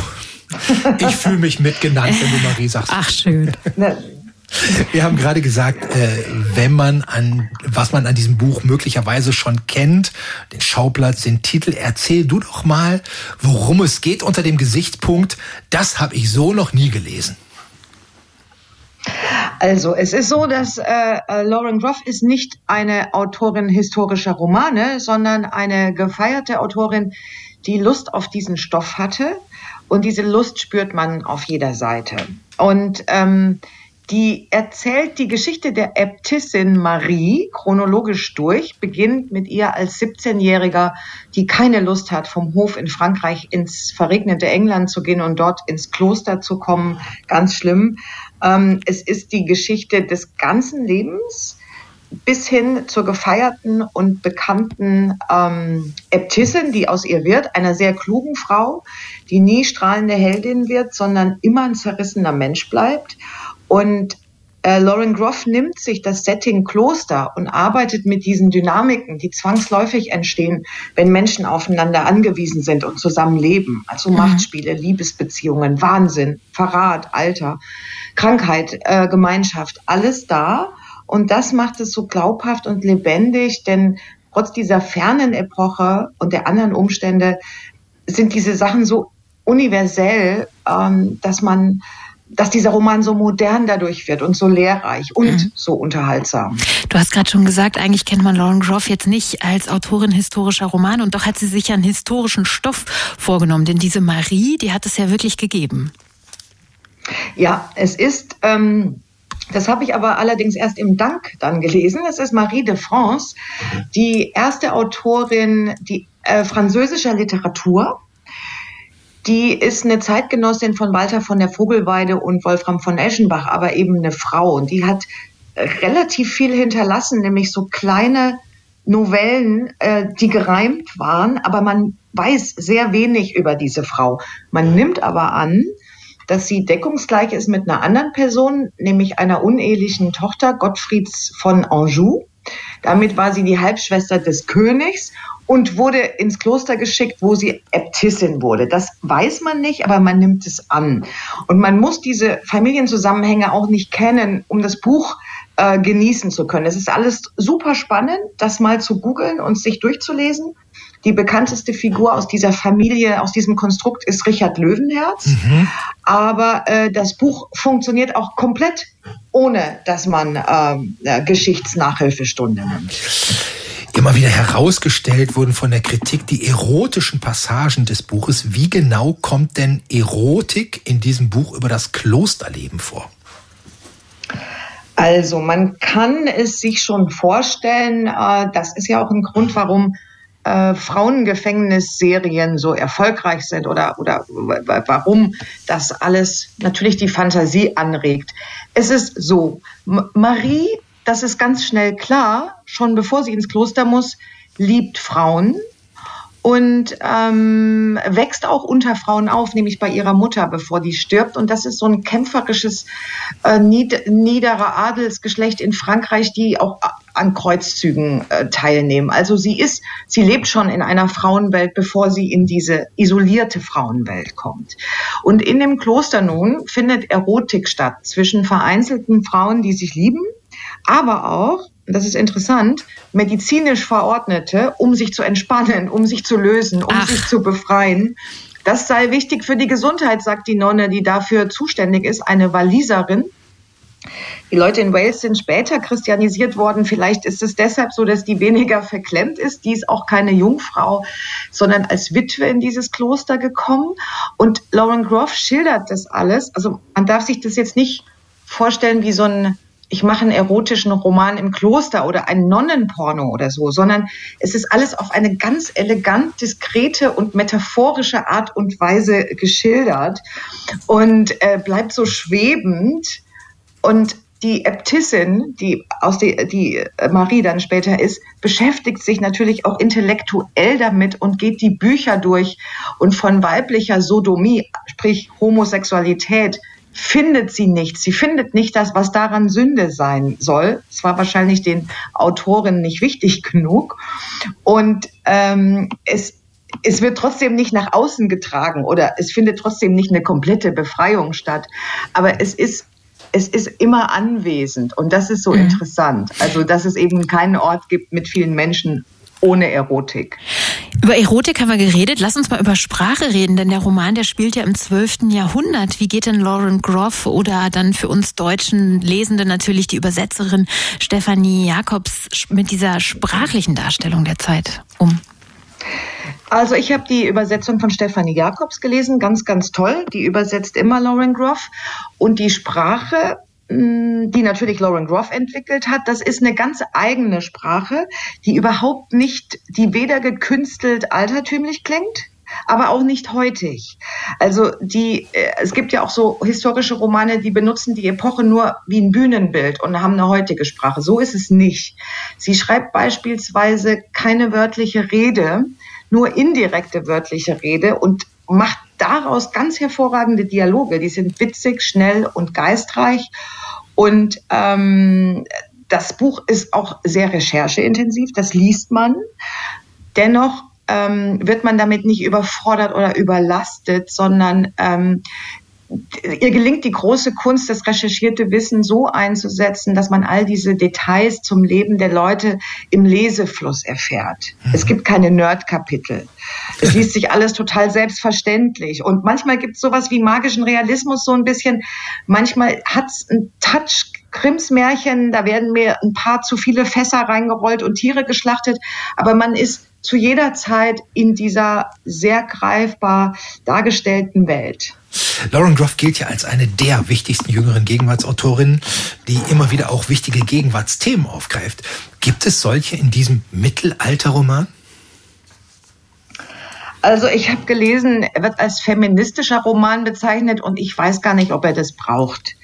[0.98, 2.92] Ich fühle mich mitgenannt, wenn du Marie sagst.
[2.94, 3.52] Ach, schön.
[4.92, 6.24] Wir haben gerade gesagt, äh,
[6.54, 10.12] wenn man an, was man an diesem Buch möglicherweise schon kennt,
[10.52, 13.00] den Schauplatz, den Titel, erzähl du doch mal,
[13.40, 15.38] worum es geht unter dem Gesichtspunkt,
[15.70, 17.36] das habe ich so noch nie gelesen.
[19.60, 20.84] Also, es ist so, dass äh,
[21.28, 27.12] äh, Lauren Groff ist nicht eine Autorin historischer Romane, sondern eine gefeierte Autorin,
[27.66, 29.36] die Lust auf diesen Stoff hatte.
[29.90, 32.16] Und diese Lust spürt man auf jeder Seite.
[32.56, 33.58] Und ähm,
[34.08, 40.94] die erzählt die Geschichte der Äbtissin Marie chronologisch durch, beginnt mit ihr als 17-Jähriger,
[41.34, 45.60] die keine Lust hat, vom Hof in Frankreich ins verregnete England zu gehen und dort
[45.66, 47.00] ins Kloster zu kommen.
[47.26, 47.98] Ganz schlimm.
[48.42, 51.56] Ähm, es ist die Geschichte des ganzen Lebens
[52.24, 58.34] bis hin zur gefeierten und bekannten ähm, Äbtissin, die aus ihr wird, einer sehr klugen
[58.34, 58.82] Frau,
[59.30, 63.16] die nie strahlende Heldin wird, sondern immer ein zerrissener Mensch bleibt.
[63.68, 64.16] Und
[64.62, 70.12] äh, Lauren Groff nimmt sich das Setting Kloster und arbeitet mit diesen Dynamiken, die zwangsläufig
[70.12, 70.64] entstehen,
[70.96, 73.84] wenn Menschen aufeinander angewiesen sind und zusammen leben.
[73.86, 74.16] Also mhm.
[74.16, 77.60] Machtspiele, Liebesbeziehungen, Wahnsinn, Verrat, Alter,
[78.16, 80.72] Krankheit, äh, Gemeinschaft, alles da
[81.10, 83.98] und das macht es so glaubhaft und lebendig, denn
[84.32, 87.38] trotz dieser fernen Epoche und der anderen Umstände
[88.06, 89.10] sind diese Sachen so
[89.44, 91.82] universell, ähm, dass man
[92.32, 95.52] dass dieser Roman so modern dadurch wird und so lehrreich und mhm.
[95.56, 96.56] so unterhaltsam.
[96.88, 100.66] Du hast gerade schon gesagt, eigentlich kennt man Lauren Groff jetzt nicht als Autorin historischer
[100.66, 102.84] Romane und doch hat sie sich einen historischen Stoff
[103.18, 105.90] vorgenommen, denn diese Marie, die hat es ja wirklich gegeben.
[107.34, 109.02] Ja, es ist ähm,
[109.52, 112.02] das habe ich aber allerdings erst im Dank dann gelesen.
[112.08, 113.34] Es ist Marie de France,
[113.94, 118.00] die erste Autorin die, äh, französischer Literatur.
[119.26, 123.98] Die ist eine Zeitgenossin von Walter von der Vogelweide und Wolfram von Eschenbach, aber eben
[123.98, 124.54] eine Frau.
[124.54, 125.04] Und die hat
[125.56, 128.38] relativ viel hinterlassen, nämlich so kleine
[128.86, 134.20] Novellen, äh, die gereimt waren, aber man weiß sehr wenig über diese Frau.
[134.50, 135.64] Man nimmt aber an,
[136.30, 142.22] dass sie deckungsgleich ist mit einer anderen Person, nämlich einer unehelichen Tochter Gottfrieds von Anjou.
[142.82, 145.12] Damit war sie die Halbschwester des Königs
[145.46, 148.68] und wurde ins Kloster geschickt, wo sie Äbtissin wurde.
[148.68, 151.04] Das weiß man nicht, aber man nimmt es an.
[151.48, 155.16] Und man muss diese Familienzusammenhänge auch nicht kennen, um das Buch
[155.56, 156.66] äh, genießen zu können.
[156.66, 160.54] Es ist alles super spannend, das mal zu googeln und sich durchzulesen.
[161.04, 165.26] Die bekannteste Figur aus dieser Familie, aus diesem Konstrukt ist Richard Löwenherz.
[165.26, 165.68] Mhm.
[166.02, 168.86] Aber äh, das Buch funktioniert auch komplett,
[169.32, 172.92] ohne dass man äh, Geschichtsnachhilfestunde nimmt.
[173.94, 178.54] Immer wieder herausgestellt wurden von der Kritik die erotischen Passagen des Buches.
[178.54, 183.10] Wie genau kommt denn Erotik in diesem Buch über das Klosterleben vor?
[184.96, 189.94] Also man kann es sich schon vorstellen, äh, das ist ja auch ein Grund, warum
[190.44, 195.34] äh, Frauengefängnisserien so erfolgreich sind oder, oder warum
[195.66, 198.30] das alles natürlich die Fantasie anregt.
[198.74, 200.68] Es ist so, Marie,
[201.04, 204.16] das ist ganz schnell klar, schon bevor sie ins Kloster muss,
[204.56, 205.56] liebt Frauen
[206.42, 211.36] und ähm, wächst auch unter Frauen auf, nämlich bei ihrer Mutter, bevor die stirbt.
[211.36, 212.86] Und das ist so ein kämpferisches
[213.44, 216.80] äh, nied niederer Adelsgeschlecht in Frankreich, die auch
[217.14, 219.10] an Kreuzzügen äh, teilnehmen.
[219.10, 224.36] Also sie ist, sie lebt schon in einer Frauenwelt, bevor sie in diese isolierte Frauenwelt
[224.36, 224.76] kommt.
[225.22, 230.22] Und in dem Kloster nun findet Erotik statt zwischen vereinzelten Frauen, die sich lieben,
[230.86, 236.82] aber auch das ist interessant, medizinisch Verordnete, um sich zu entspannen, um sich zu lösen,
[236.82, 237.08] um Ach.
[237.08, 238.16] sich zu befreien.
[238.64, 243.24] Das sei wichtig für die Gesundheit, sagt die Nonne, die dafür zuständig ist, eine Waliserin.
[244.50, 246.84] Die Leute in Wales sind später christianisiert worden.
[246.84, 249.64] Vielleicht ist es deshalb so, dass die weniger verklemmt ist.
[249.64, 251.04] Die ist auch keine Jungfrau,
[251.50, 253.94] sondern als Witwe in dieses Kloster gekommen.
[254.38, 256.54] Und Lauren Groff schildert das alles.
[256.54, 258.04] Also man darf sich das jetzt nicht
[258.46, 259.58] vorstellen wie so ein
[259.92, 264.06] ich mache einen erotischen Roman im Kloster oder ein Nonnenporno oder so, sondern
[264.38, 270.20] es ist alles auf eine ganz elegant, diskrete und metaphorische Art und Weise geschildert
[270.86, 273.22] und äh, bleibt so schwebend.
[273.82, 279.78] Und die Äbtissin, die aus die, die Marie dann später ist, beschäftigt sich natürlich auch
[279.78, 282.56] intellektuell damit und geht die Bücher durch
[282.98, 286.58] und von weiblicher Sodomie, sprich Homosexualität,
[286.92, 288.02] findet sie nichts.
[288.02, 290.82] Sie findet nicht das, was daran Sünde sein soll.
[290.90, 293.96] Es war wahrscheinlich den Autoren nicht wichtig genug.
[294.64, 296.34] Und ähm, es,
[296.82, 301.32] es wird trotzdem nicht nach außen getragen oder es findet trotzdem nicht eine komplette Befreiung
[301.32, 301.66] statt.
[302.12, 302.86] Aber es ist
[303.32, 305.60] es ist immer anwesend und das ist so mhm.
[305.60, 306.30] interessant.
[306.40, 309.04] Also, dass es eben keinen Ort gibt mit vielen Menschen
[309.40, 310.36] ohne Erotik.
[311.02, 312.20] Über Erotik haben wir geredet.
[312.20, 315.30] Lass uns mal über Sprache reden, denn der Roman, der spielt ja im 12.
[315.30, 315.98] Jahrhundert.
[315.98, 320.66] Wie geht denn Lauren Groff oder dann für uns deutschen Lesende natürlich die Übersetzerin
[320.98, 325.18] Stefanie Jacobs mit dieser sprachlichen Darstellung der Zeit um?
[326.50, 330.04] Also ich habe die Übersetzung von Stefanie Jacobs gelesen, ganz, ganz toll.
[330.12, 331.70] Die übersetzt immer Lauren Groff.
[332.18, 333.38] Und die Sprache
[333.70, 336.02] Mm, die natürlich Lauren Groff entwickelt hat.
[336.06, 338.08] Das ist eine ganz eigene Sprache,
[338.44, 342.26] die überhaupt nicht, die weder gekünstelt altertümlich klingt,
[342.66, 343.96] aber auch nicht heutig.
[344.40, 348.74] Also die, äh, es gibt ja auch so historische Romane, die benutzen die Epoche nur
[348.88, 351.00] wie ein Bühnenbild und haben eine heutige Sprache.
[351.00, 351.96] So ist es nicht.
[352.38, 355.66] Sie schreibt beispielsweise keine wörtliche Rede,
[356.10, 360.98] nur indirekte wörtliche Rede und macht daraus ganz hervorragende Dialoge.
[360.98, 363.30] Die sind witzig, schnell und geistreich
[363.94, 365.44] und ähm,
[365.88, 369.16] das Buch ist auch sehr rechercheintensiv, das liest man.
[370.16, 375.22] Dennoch ähm, wird man damit nicht überfordert oder überlastet, sondern ähm,
[376.22, 381.42] ihr gelingt die große Kunst, das recherchierte Wissen so einzusetzen, dass man all diese Details
[381.42, 382.58] zum Leben der Leute
[382.90, 384.52] im Lesefluss erfährt.
[384.64, 384.70] Mhm.
[384.72, 386.28] Es gibt keine Nerd-Kapitel.
[386.80, 389.04] Es liest sich alles total selbstverständlich.
[389.04, 391.82] Und manchmal gibt es sowas wie magischen Realismus so ein bisschen.
[392.26, 397.22] Manchmal hat es einen Touch Grimms Märchen, da werden mir ein paar zu viele Fässer
[397.22, 398.78] reingerollt und Tiere geschlachtet,
[399.16, 404.94] aber man ist zu jeder Zeit in dieser sehr greifbar dargestellten Welt.
[405.50, 408.80] Lauren Groff gilt ja als eine der wichtigsten jüngeren Gegenwartsautorinnen,
[409.26, 411.82] die immer wieder auch wichtige Gegenwartsthemen aufgreift.
[412.20, 414.68] Gibt es solche in diesem Mittelalterroman?
[417.02, 421.50] Also ich habe gelesen, er wird als feministischer Roman bezeichnet und ich weiß gar nicht,
[421.50, 422.56] ob er das braucht.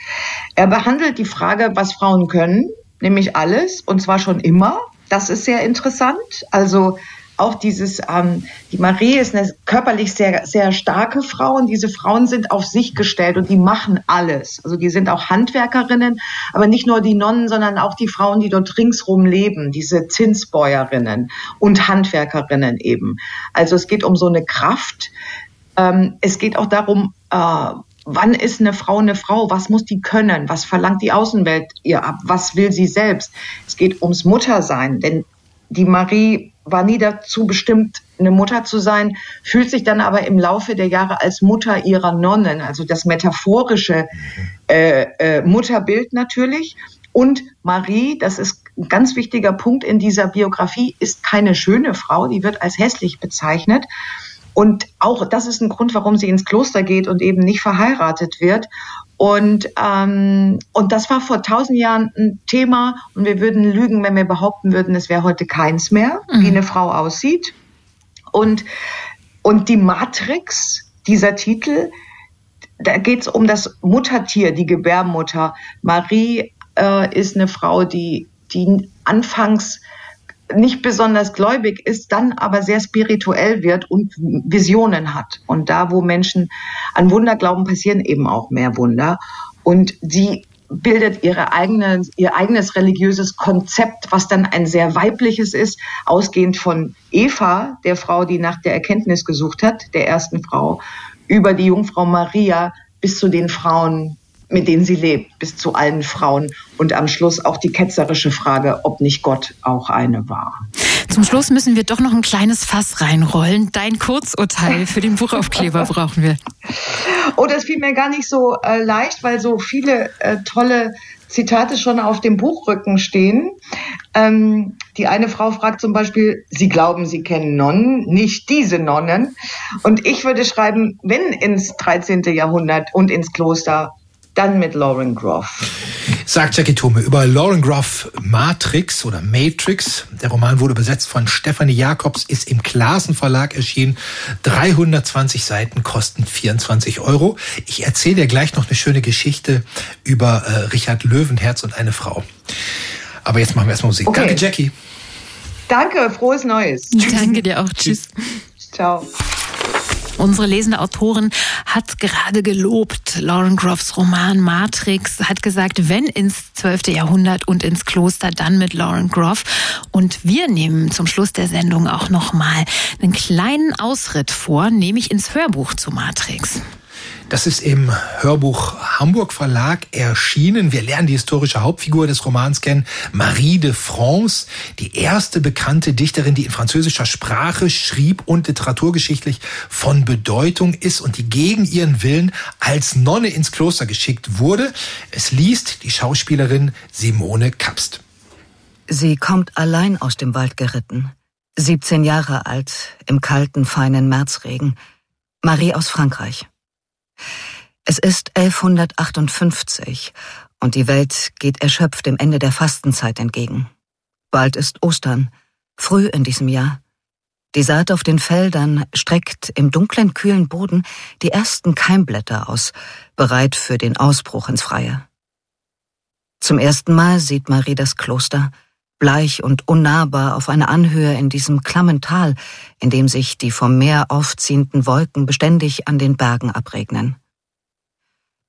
[0.55, 2.69] Er behandelt die Frage, was Frauen können,
[3.01, 4.81] nämlich alles, und zwar schon immer.
[5.09, 6.45] Das ist sehr interessant.
[6.51, 6.99] Also
[7.37, 12.27] auch dieses, ähm, die Marie ist eine körperlich sehr, sehr starke Frau und diese Frauen
[12.27, 14.61] sind auf sich gestellt und die machen alles.
[14.65, 16.19] Also die sind auch Handwerkerinnen,
[16.53, 21.31] aber nicht nur die Nonnen, sondern auch die Frauen, die dort ringsrum leben, diese Zinsbäuerinnen
[21.59, 23.17] und Handwerkerinnen eben.
[23.53, 25.11] Also es geht um so eine Kraft.
[25.77, 27.71] Ähm, es geht auch darum, äh,
[28.07, 29.51] wann ist eine Frau eine Frau?
[29.51, 30.49] Was muss die können?
[30.49, 32.17] Was verlangt die Außenwelt ihr ab?
[32.23, 33.33] Was will sie selbst?
[33.67, 35.25] Es geht ums Muttersein, denn
[35.69, 40.39] die Marie war nie dazu bestimmt, eine Mutter zu sein, fühlt sich dann aber im
[40.39, 44.09] Laufe der Jahre als Mutter ihrer Nonnen, also das metaphorische
[44.67, 46.77] äh, äh, Mutterbild natürlich.
[47.13, 52.27] Und Marie, das ist ein ganz wichtiger Punkt in dieser Biografie, ist keine schöne Frau,
[52.29, 53.87] die wird als hässlich bezeichnet.
[54.53, 58.41] Und auch das ist ein Grund, warum sie ins Kloster geht und eben nicht verheiratet
[58.41, 58.67] wird.
[59.19, 64.15] Und, ähm, und das war vor tausend Jahren ein Thema und wir würden lügen, wenn
[64.15, 66.43] wir behaupten würden, es wäre heute keins mehr, mhm.
[66.43, 67.55] wie eine Frau aussieht.
[68.31, 68.65] Und,
[69.43, 71.91] und die Matrix, dieser Titel,
[72.79, 75.55] da geht es um das Muttertier, die Gebärmutter.
[75.81, 79.81] Marie äh, ist eine Frau, die, die anfangs
[80.55, 85.41] nicht besonders gläubig ist, dann aber sehr spirituell wird und Visionen hat.
[85.47, 86.49] Und da, wo Menschen
[86.95, 89.19] an Wunder glauben, passieren eben auch mehr Wunder.
[89.63, 95.81] Und sie bildet ihre eigene, ihr eigenes religiöses Konzept, was dann ein sehr weibliches ist,
[96.05, 100.81] ausgehend von Eva, der Frau, die nach der Erkenntnis gesucht hat, der ersten Frau,
[101.29, 104.17] über die Jungfrau Maria bis zu den Frauen,
[104.49, 108.81] mit denen sie lebt, bis zu allen Frauen und am Schluss auch die ketzerische Frage,
[108.85, 110.53] ob nicht Gott auch eine war.
[111.09, 113.71] Zum Schluss müssen wir doch noch ein kleines Fass reinrollen.
[113.73, 116.37] Dein Kurzurteil für den Buchaufkleber brauchen wir.
[117.37, 120.93] Oh, das fiel mir gar nicht so äh, leicht, weil so viele äh, tolle
[121.29, 123.51] Zitate schon auf dem Buchrücken stehen.
[124.15, 129.35] Ähm, die eine Frau fragt zum Beispiel, Sie glauben, Sie kennen Nonnen, nicht diese Nonnen.
[129.83, 132.23] Und ich würde schreiben, wenn ins 13.
[132.25, 133.93] Jahrhundert und ins Kloster
[134.37, 135.65] dann mit Lauren Groff.
[136.27, 140.07] Sagt Jackie Thume über Lauren Groff Matrix oder Matrix.
[140.23, 143.97] Der Roman wurde besetzt von Stephanie Jacobs, ist im Klasen Verlag erschienen.
[144.43, 147.37] 320 Seiten kosten 24 Euro.
[147.67, 149.65] Ich erzähle dir gleich noch eine schöne Geschichte
[150.05, 152.23] über äh, Richard Löwenherz und eine Frau.
[153.25, 154.07] Aber jetzt machen wir erstmal Musik.
[154.09, 154.21] Okay.
[154.21, 154.71] Danke, Jackie.
[155.69, 156.91] Danke, frohes Neues.
[156.91, 157.69] Danke dir auch.
[157.73, 158.09] Tschüss.
[158.73, 159.07] Ciao.
[160.19, 161.31] Unsere lesende Autorin
[161.67, 166.89] hat gerade gelobt Lauren Groffs Roman Matrix, hat gesagt, wenn ins 12.
[166.89, 169.45] Jahrhundert und ins Kloster, dann mit Lauren Groff.
[169.91, 172.65] Und wir nehmen zum Schluss der Sendung auch nochmal
[173.03, 176.63] einen kleinen Ausritt vor, nämlich ins Hörbuch zu Matrix.
[177.29, 180.71] Das ist im Hörbuch Hamburg Verlag erschienen.
[180.71, 184.47] Wir lernen die historische Hauptfigur des Romans kennen, Marie de France,
[184.79, 191.19] die erste bekannte Dichterin, die in französischer Sprache schrieb und literaturgeschichtlich von Bedeutung ist und
[191.19, 194.73] die gegen ihren Willen als Nonne ins Kloster geschickt wurde.
[195.11, 198.05] Es liest die Schauspielerin Simone Kapst.
[198.87, 201.11] Sie kommt allein aus dem Wald geritten.
[201.59, 204.77] 17 Jahre alt, im kalten, feinen Märzregen.
[205.43, 206.47] Marie aus Frankreich.
[207.85, 210.13] Es ist 1158
[210.61, 213.71] und die Welt geht erschöpft dem Ende der Fastenzeit entgegen.
[214.31, 215.31] Bald ist Ostern,
[215.77, 216.81] früh in diesem Jahr.
[217.55, 220.83] Die Saat auf den Feldern streckt im dunklen, kühlen Boden
[221.23, 222.73] die ersten Keimblätter aus,
[223.15, 225.07] bereit für den Ausbruch ins Freie.
[226.41, 228.51] Zum ersten Mal sieht Marie das Kloster,
[228.99, 232.35] bleich und unnahbar auf einer Anhöhe in diesem klammen Tal,
[232.81, 237.17] in dem sich die vom Meer aufziehenden Wolken beständig an den Bergen abregnen.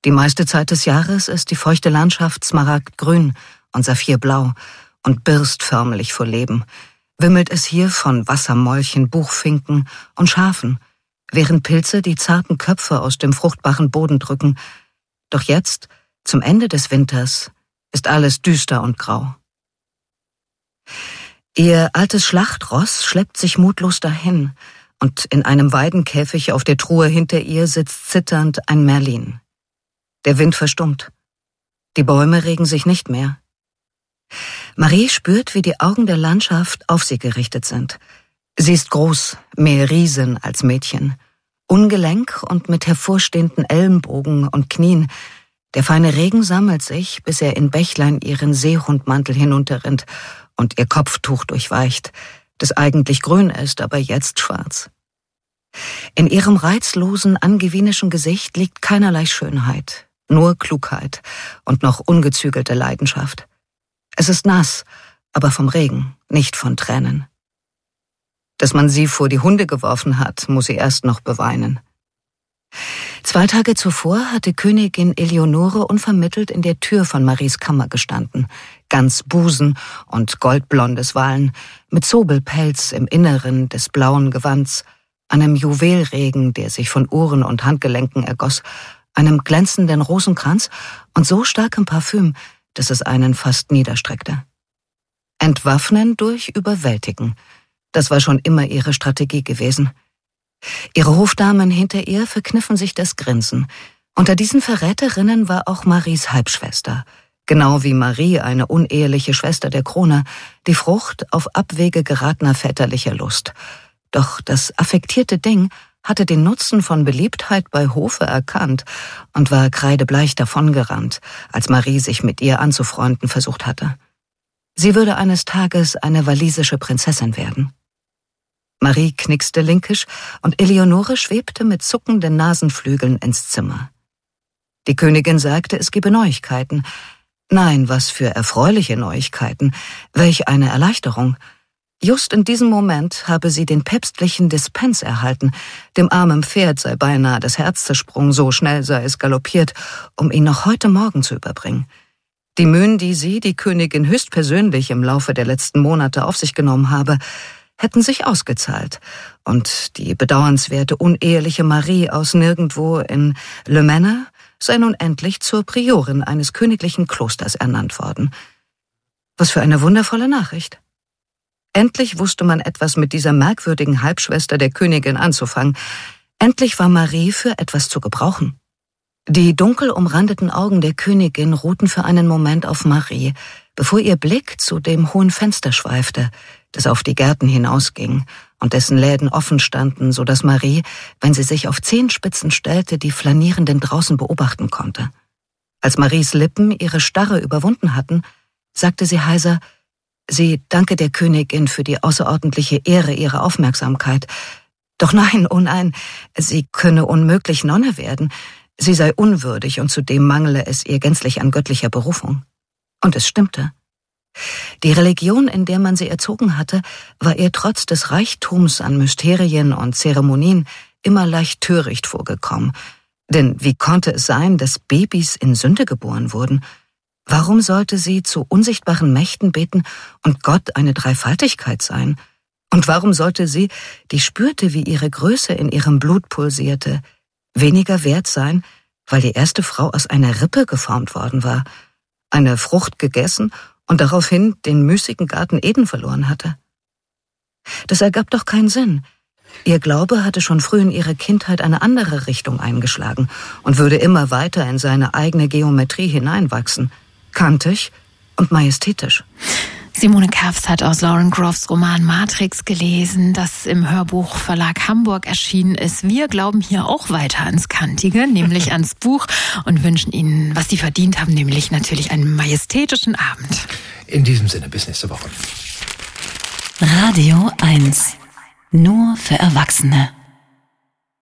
[0.04, 3.34] Die meiste Zeit des Jahres ist die feuchte Landschaft smaragdgrün
[3.72, 4.52] und saphirblau
[5.02, 6.64] und birst förmlich vor Leben,
[7.18, 10.78] wimmelt es hier von Wassermolchen, Buchfinken und Schafen,
[11.32, 14.56] während Pilze die zarten Köpfe aus dem fruchtbaren Boden drücken.
[15.30, 15.88] Doch jetzt,
[16.24, 17.50] zum Ende des Winters,
[17.92, 19.34] ist alles düster und grau.
[21.56, 24.52] Ihr altes Schlachtross schleppt sich mutlos dahin,
[25.00, 29.40] und in einem Weidenkäfig auf der Truhe hinter ihr sitzt zitternd ein Merlin.
[30.24, 31.12] Der Wind verstummt.
[31.96, 33.38] Die Bäume regen sich nicht mehr.
[34.76, 37.98] Marie spürt, wie die Augen der Landschaft auf sie gerichtet sind.
[38.58, 41.14] Sie ist groß, mehr Riesen als Mädchen,
[41.66, 45.08] ungelenk und mit hervorstehenden Ellenbogen und Knien.
[45.74, 50.06] Der feine Regen sammelt sich, bis er in Bächlein ihren Seehundmantel hinunterrinnt
[50.58, 52.12] und ihr Kopftuch durchweicht,
[52.58, 54.90] das eigentlich grün ist, aber jetzt schwarz.
[56.14, 61.22] In ihrem reizlosen, angewienischen Gesicht liegt keinerlei Schönheit, nur Klugheit
[61.64, 63.46] und noch ungezügelte Leidenschaft.
[64.16, 64.84] Es ist nass,
[65.32, 67.26] aber vom Regen, nicht von Tränen.
[68.58, 71.78] Dass man sie vor die Hunde geworfen hat, muss sie erst noch beweinen.
[73.22, 78.46] Zwei Tage zuvor hatte Königin Eleonore unvermittelt in der Tür von Maries Kammer gestanden,
[78.88, 81.52] ganz Busen und goldblondes Wallen,
[81.90, 84.84] mit Zobelpelz im Inneren des blauen Gewands,
[85.28, 88.62] einem Juwelregen, der sich von Uhren und Handgelenken ergoss,
[89.14, 90.70] einem glänzenden Rosenkranz
[91.14, 92.34] und so starkem Parfüm,
[92.74, 94.44] dass es einen fast niederstreckte.
[95.38, 97.34] Entwaffnen durch Überwältigen.
[97.92, 99.90] Das war schon immer ihre Strategie gewesen–
[100.94, 103.66] Ihre Hofdamen hinter ihr verkniffen sich das Grinsen.
[104.14, 107.04] Unter diesen Verräterinnen war auch Maries Halbschwester,
[107.48, 110.22] genau wie Marie eine uneheliche Schwester der Krone,
[110.68, 113.54] die Frucht auf Abwege geratener väterlicher Lust.
[114.12, 115.70] Doch das affektierte Ding
[116.04, 118.84] hatte den Nutzen von Beliebtheit bei Hofe erkannt
[119.32, 121.20] und war kreidebleich davongerannt,
[121.52, 123.96] als Marie sich mit ihr anzufreunden versucht hatte.
[124.76, 127.72] Sie würde eines Tages eine walisische Prinzessin werden.
[128.80, 130.06] Marie knickste linkisch
[130.40, 133.90] und Eleonore schwebte mit zuckenden Nasenflügeln ins Zimmer.
[134.86, 136.84] Die Königin sagte, es gebe Neuigkeiten.
[137.50, 139.72] Nein, was für erfreuliche Neuigkeiten.
[140.12, 141.36] Welch eine Erleichterung.
[142.02, 145.52] Just in diesem Moment habe sie den päpstlichen Dispens erhalten.
[145.96, 149.72] Dem armen Pferd sei beinahe das Herz zersprungen, so schnell sei es galoppiert,
[150.14, 151.86] um ihn noch heute Morgen zu überbringen.
[152.58, 156.90] Die Mühen, die sie, die Königin, höchstpersönlich im Laufe der letzten Monate auf sich genommen
[156.90, 157.18] habe,
[157.78, 159.00] hätten sich ausgezahlt.
[159.44, 163.34] Und die bedauernswerte uneheliche Marie aus nirgendwo in
[163.66, 164.26] Le Manor
[164.62, 168.30] sei nun endlich zur Priorin eines königlichen Klosters ernannt worden.
[169.36, 170.80] Was für eine wundervolle Nachricht.
[171.72, 175.76] Endlich wusste man etwas mit dieser merkwürdigen Halbschwester der Königin anzufangen.
[176.38, 178.58] Endlich war Marie für etwas zu gebrauchen.
[179.28, 183.34] Die dunkel umrandeten Augen der Königin ruhten für einen Moment auf Marie,
[183.76, 186.30] bevor ihr Blick zu dem hohen Fenster schweifte,
[186.72, 188.24] das auf die Gärten hinausging
[188.60, 190.82] und dessen Läden offen standen, so dass Marie,
[191.20, 195.10] wenn sie sich auf Zehenspitzen stellte, die Flanierenden draußen beobachten konnte.
[195.80, 198.22] Als Maries Lippen ihre Starre überwunden hatten,
[198.74, 199.60] sagte sie heiser,
[200.28, 204.26] sie danke der Königin für die außerordentliche Ehre ihrer Aufmerksamkeit.
[204.98, 205.94] Doch nein, oh nein,
[206.36, 208.32] sie könne unmöglich Nonne werden.
[208.76, 212.42] Sie sei unwürdig und zudem mangele es ihr gänzlich an göttlicher Berufung.
[213.02, 213.72] Und es stimmte.
[214.82, 216.82] Die Religion, in der man sie erzogen hatte,
[217.20, 220.66] war ihr trotz des Reichtums an Mysterien und Zeremonien
[221.02, 222.72] immer leicht töricht vorgekommen.
[223.30, 226.64] Denn wie konnte es sein, dass Babys in Sünde geboren wurden?
[227.26, 229.82] Warum sollte sie zu unsichtbaren Mächten beten
[230.24, 232.16] und Gott eine Dreifaltigkeit sein?
[232.72, 233.68] Und warum sollte sie,
[234.10, 237.02] die spürte, wie ihre Größe in ihrem Blut pulsierte,
[237.60, 238.62] Weniger wert sein,
[239.06, 241.64] weil die erste Frau aus einer Rippe geformt worden war,
[242.30, 243.52] eine Frucht gegessen
[243.88, 246.56] und daraufhin den müßigen Garten Eden verloren hatte.
[247.86, 249.04] Das ergab doch keinen Sinn.
[249.64, 253.28] Ihr Glaube hatte schon früh in ihrer Kindheit eine andere Richtung eingeschlagen
[253.62, 256.92] und würde immer weiter in seine eigene Geometrie hineinwachsen,
[257.32, 257.90] kantig
[258.38, 259.24] und majestätisch.
[259.92, 266.06] Simone Kerfs hat aus Lauren Groffs Roman Matrix gelesen, das im Hörbuchverlag Hamburg erschienen ist.
[266.06, 269.26] Wir glauben hier auch weiter ans Kantige, nämlich ans Buch
[269.64, 273.66] und wünschen Ihnen, was Sie verdient haben, nämlich natürlich einen majestätischen Abend.
[274.06, 275.28] In diesem Sinne, bis nächste Woche.
[276.80, 278.12] Radio 1.
[278.70, 280.10] Nur für Erwachsene.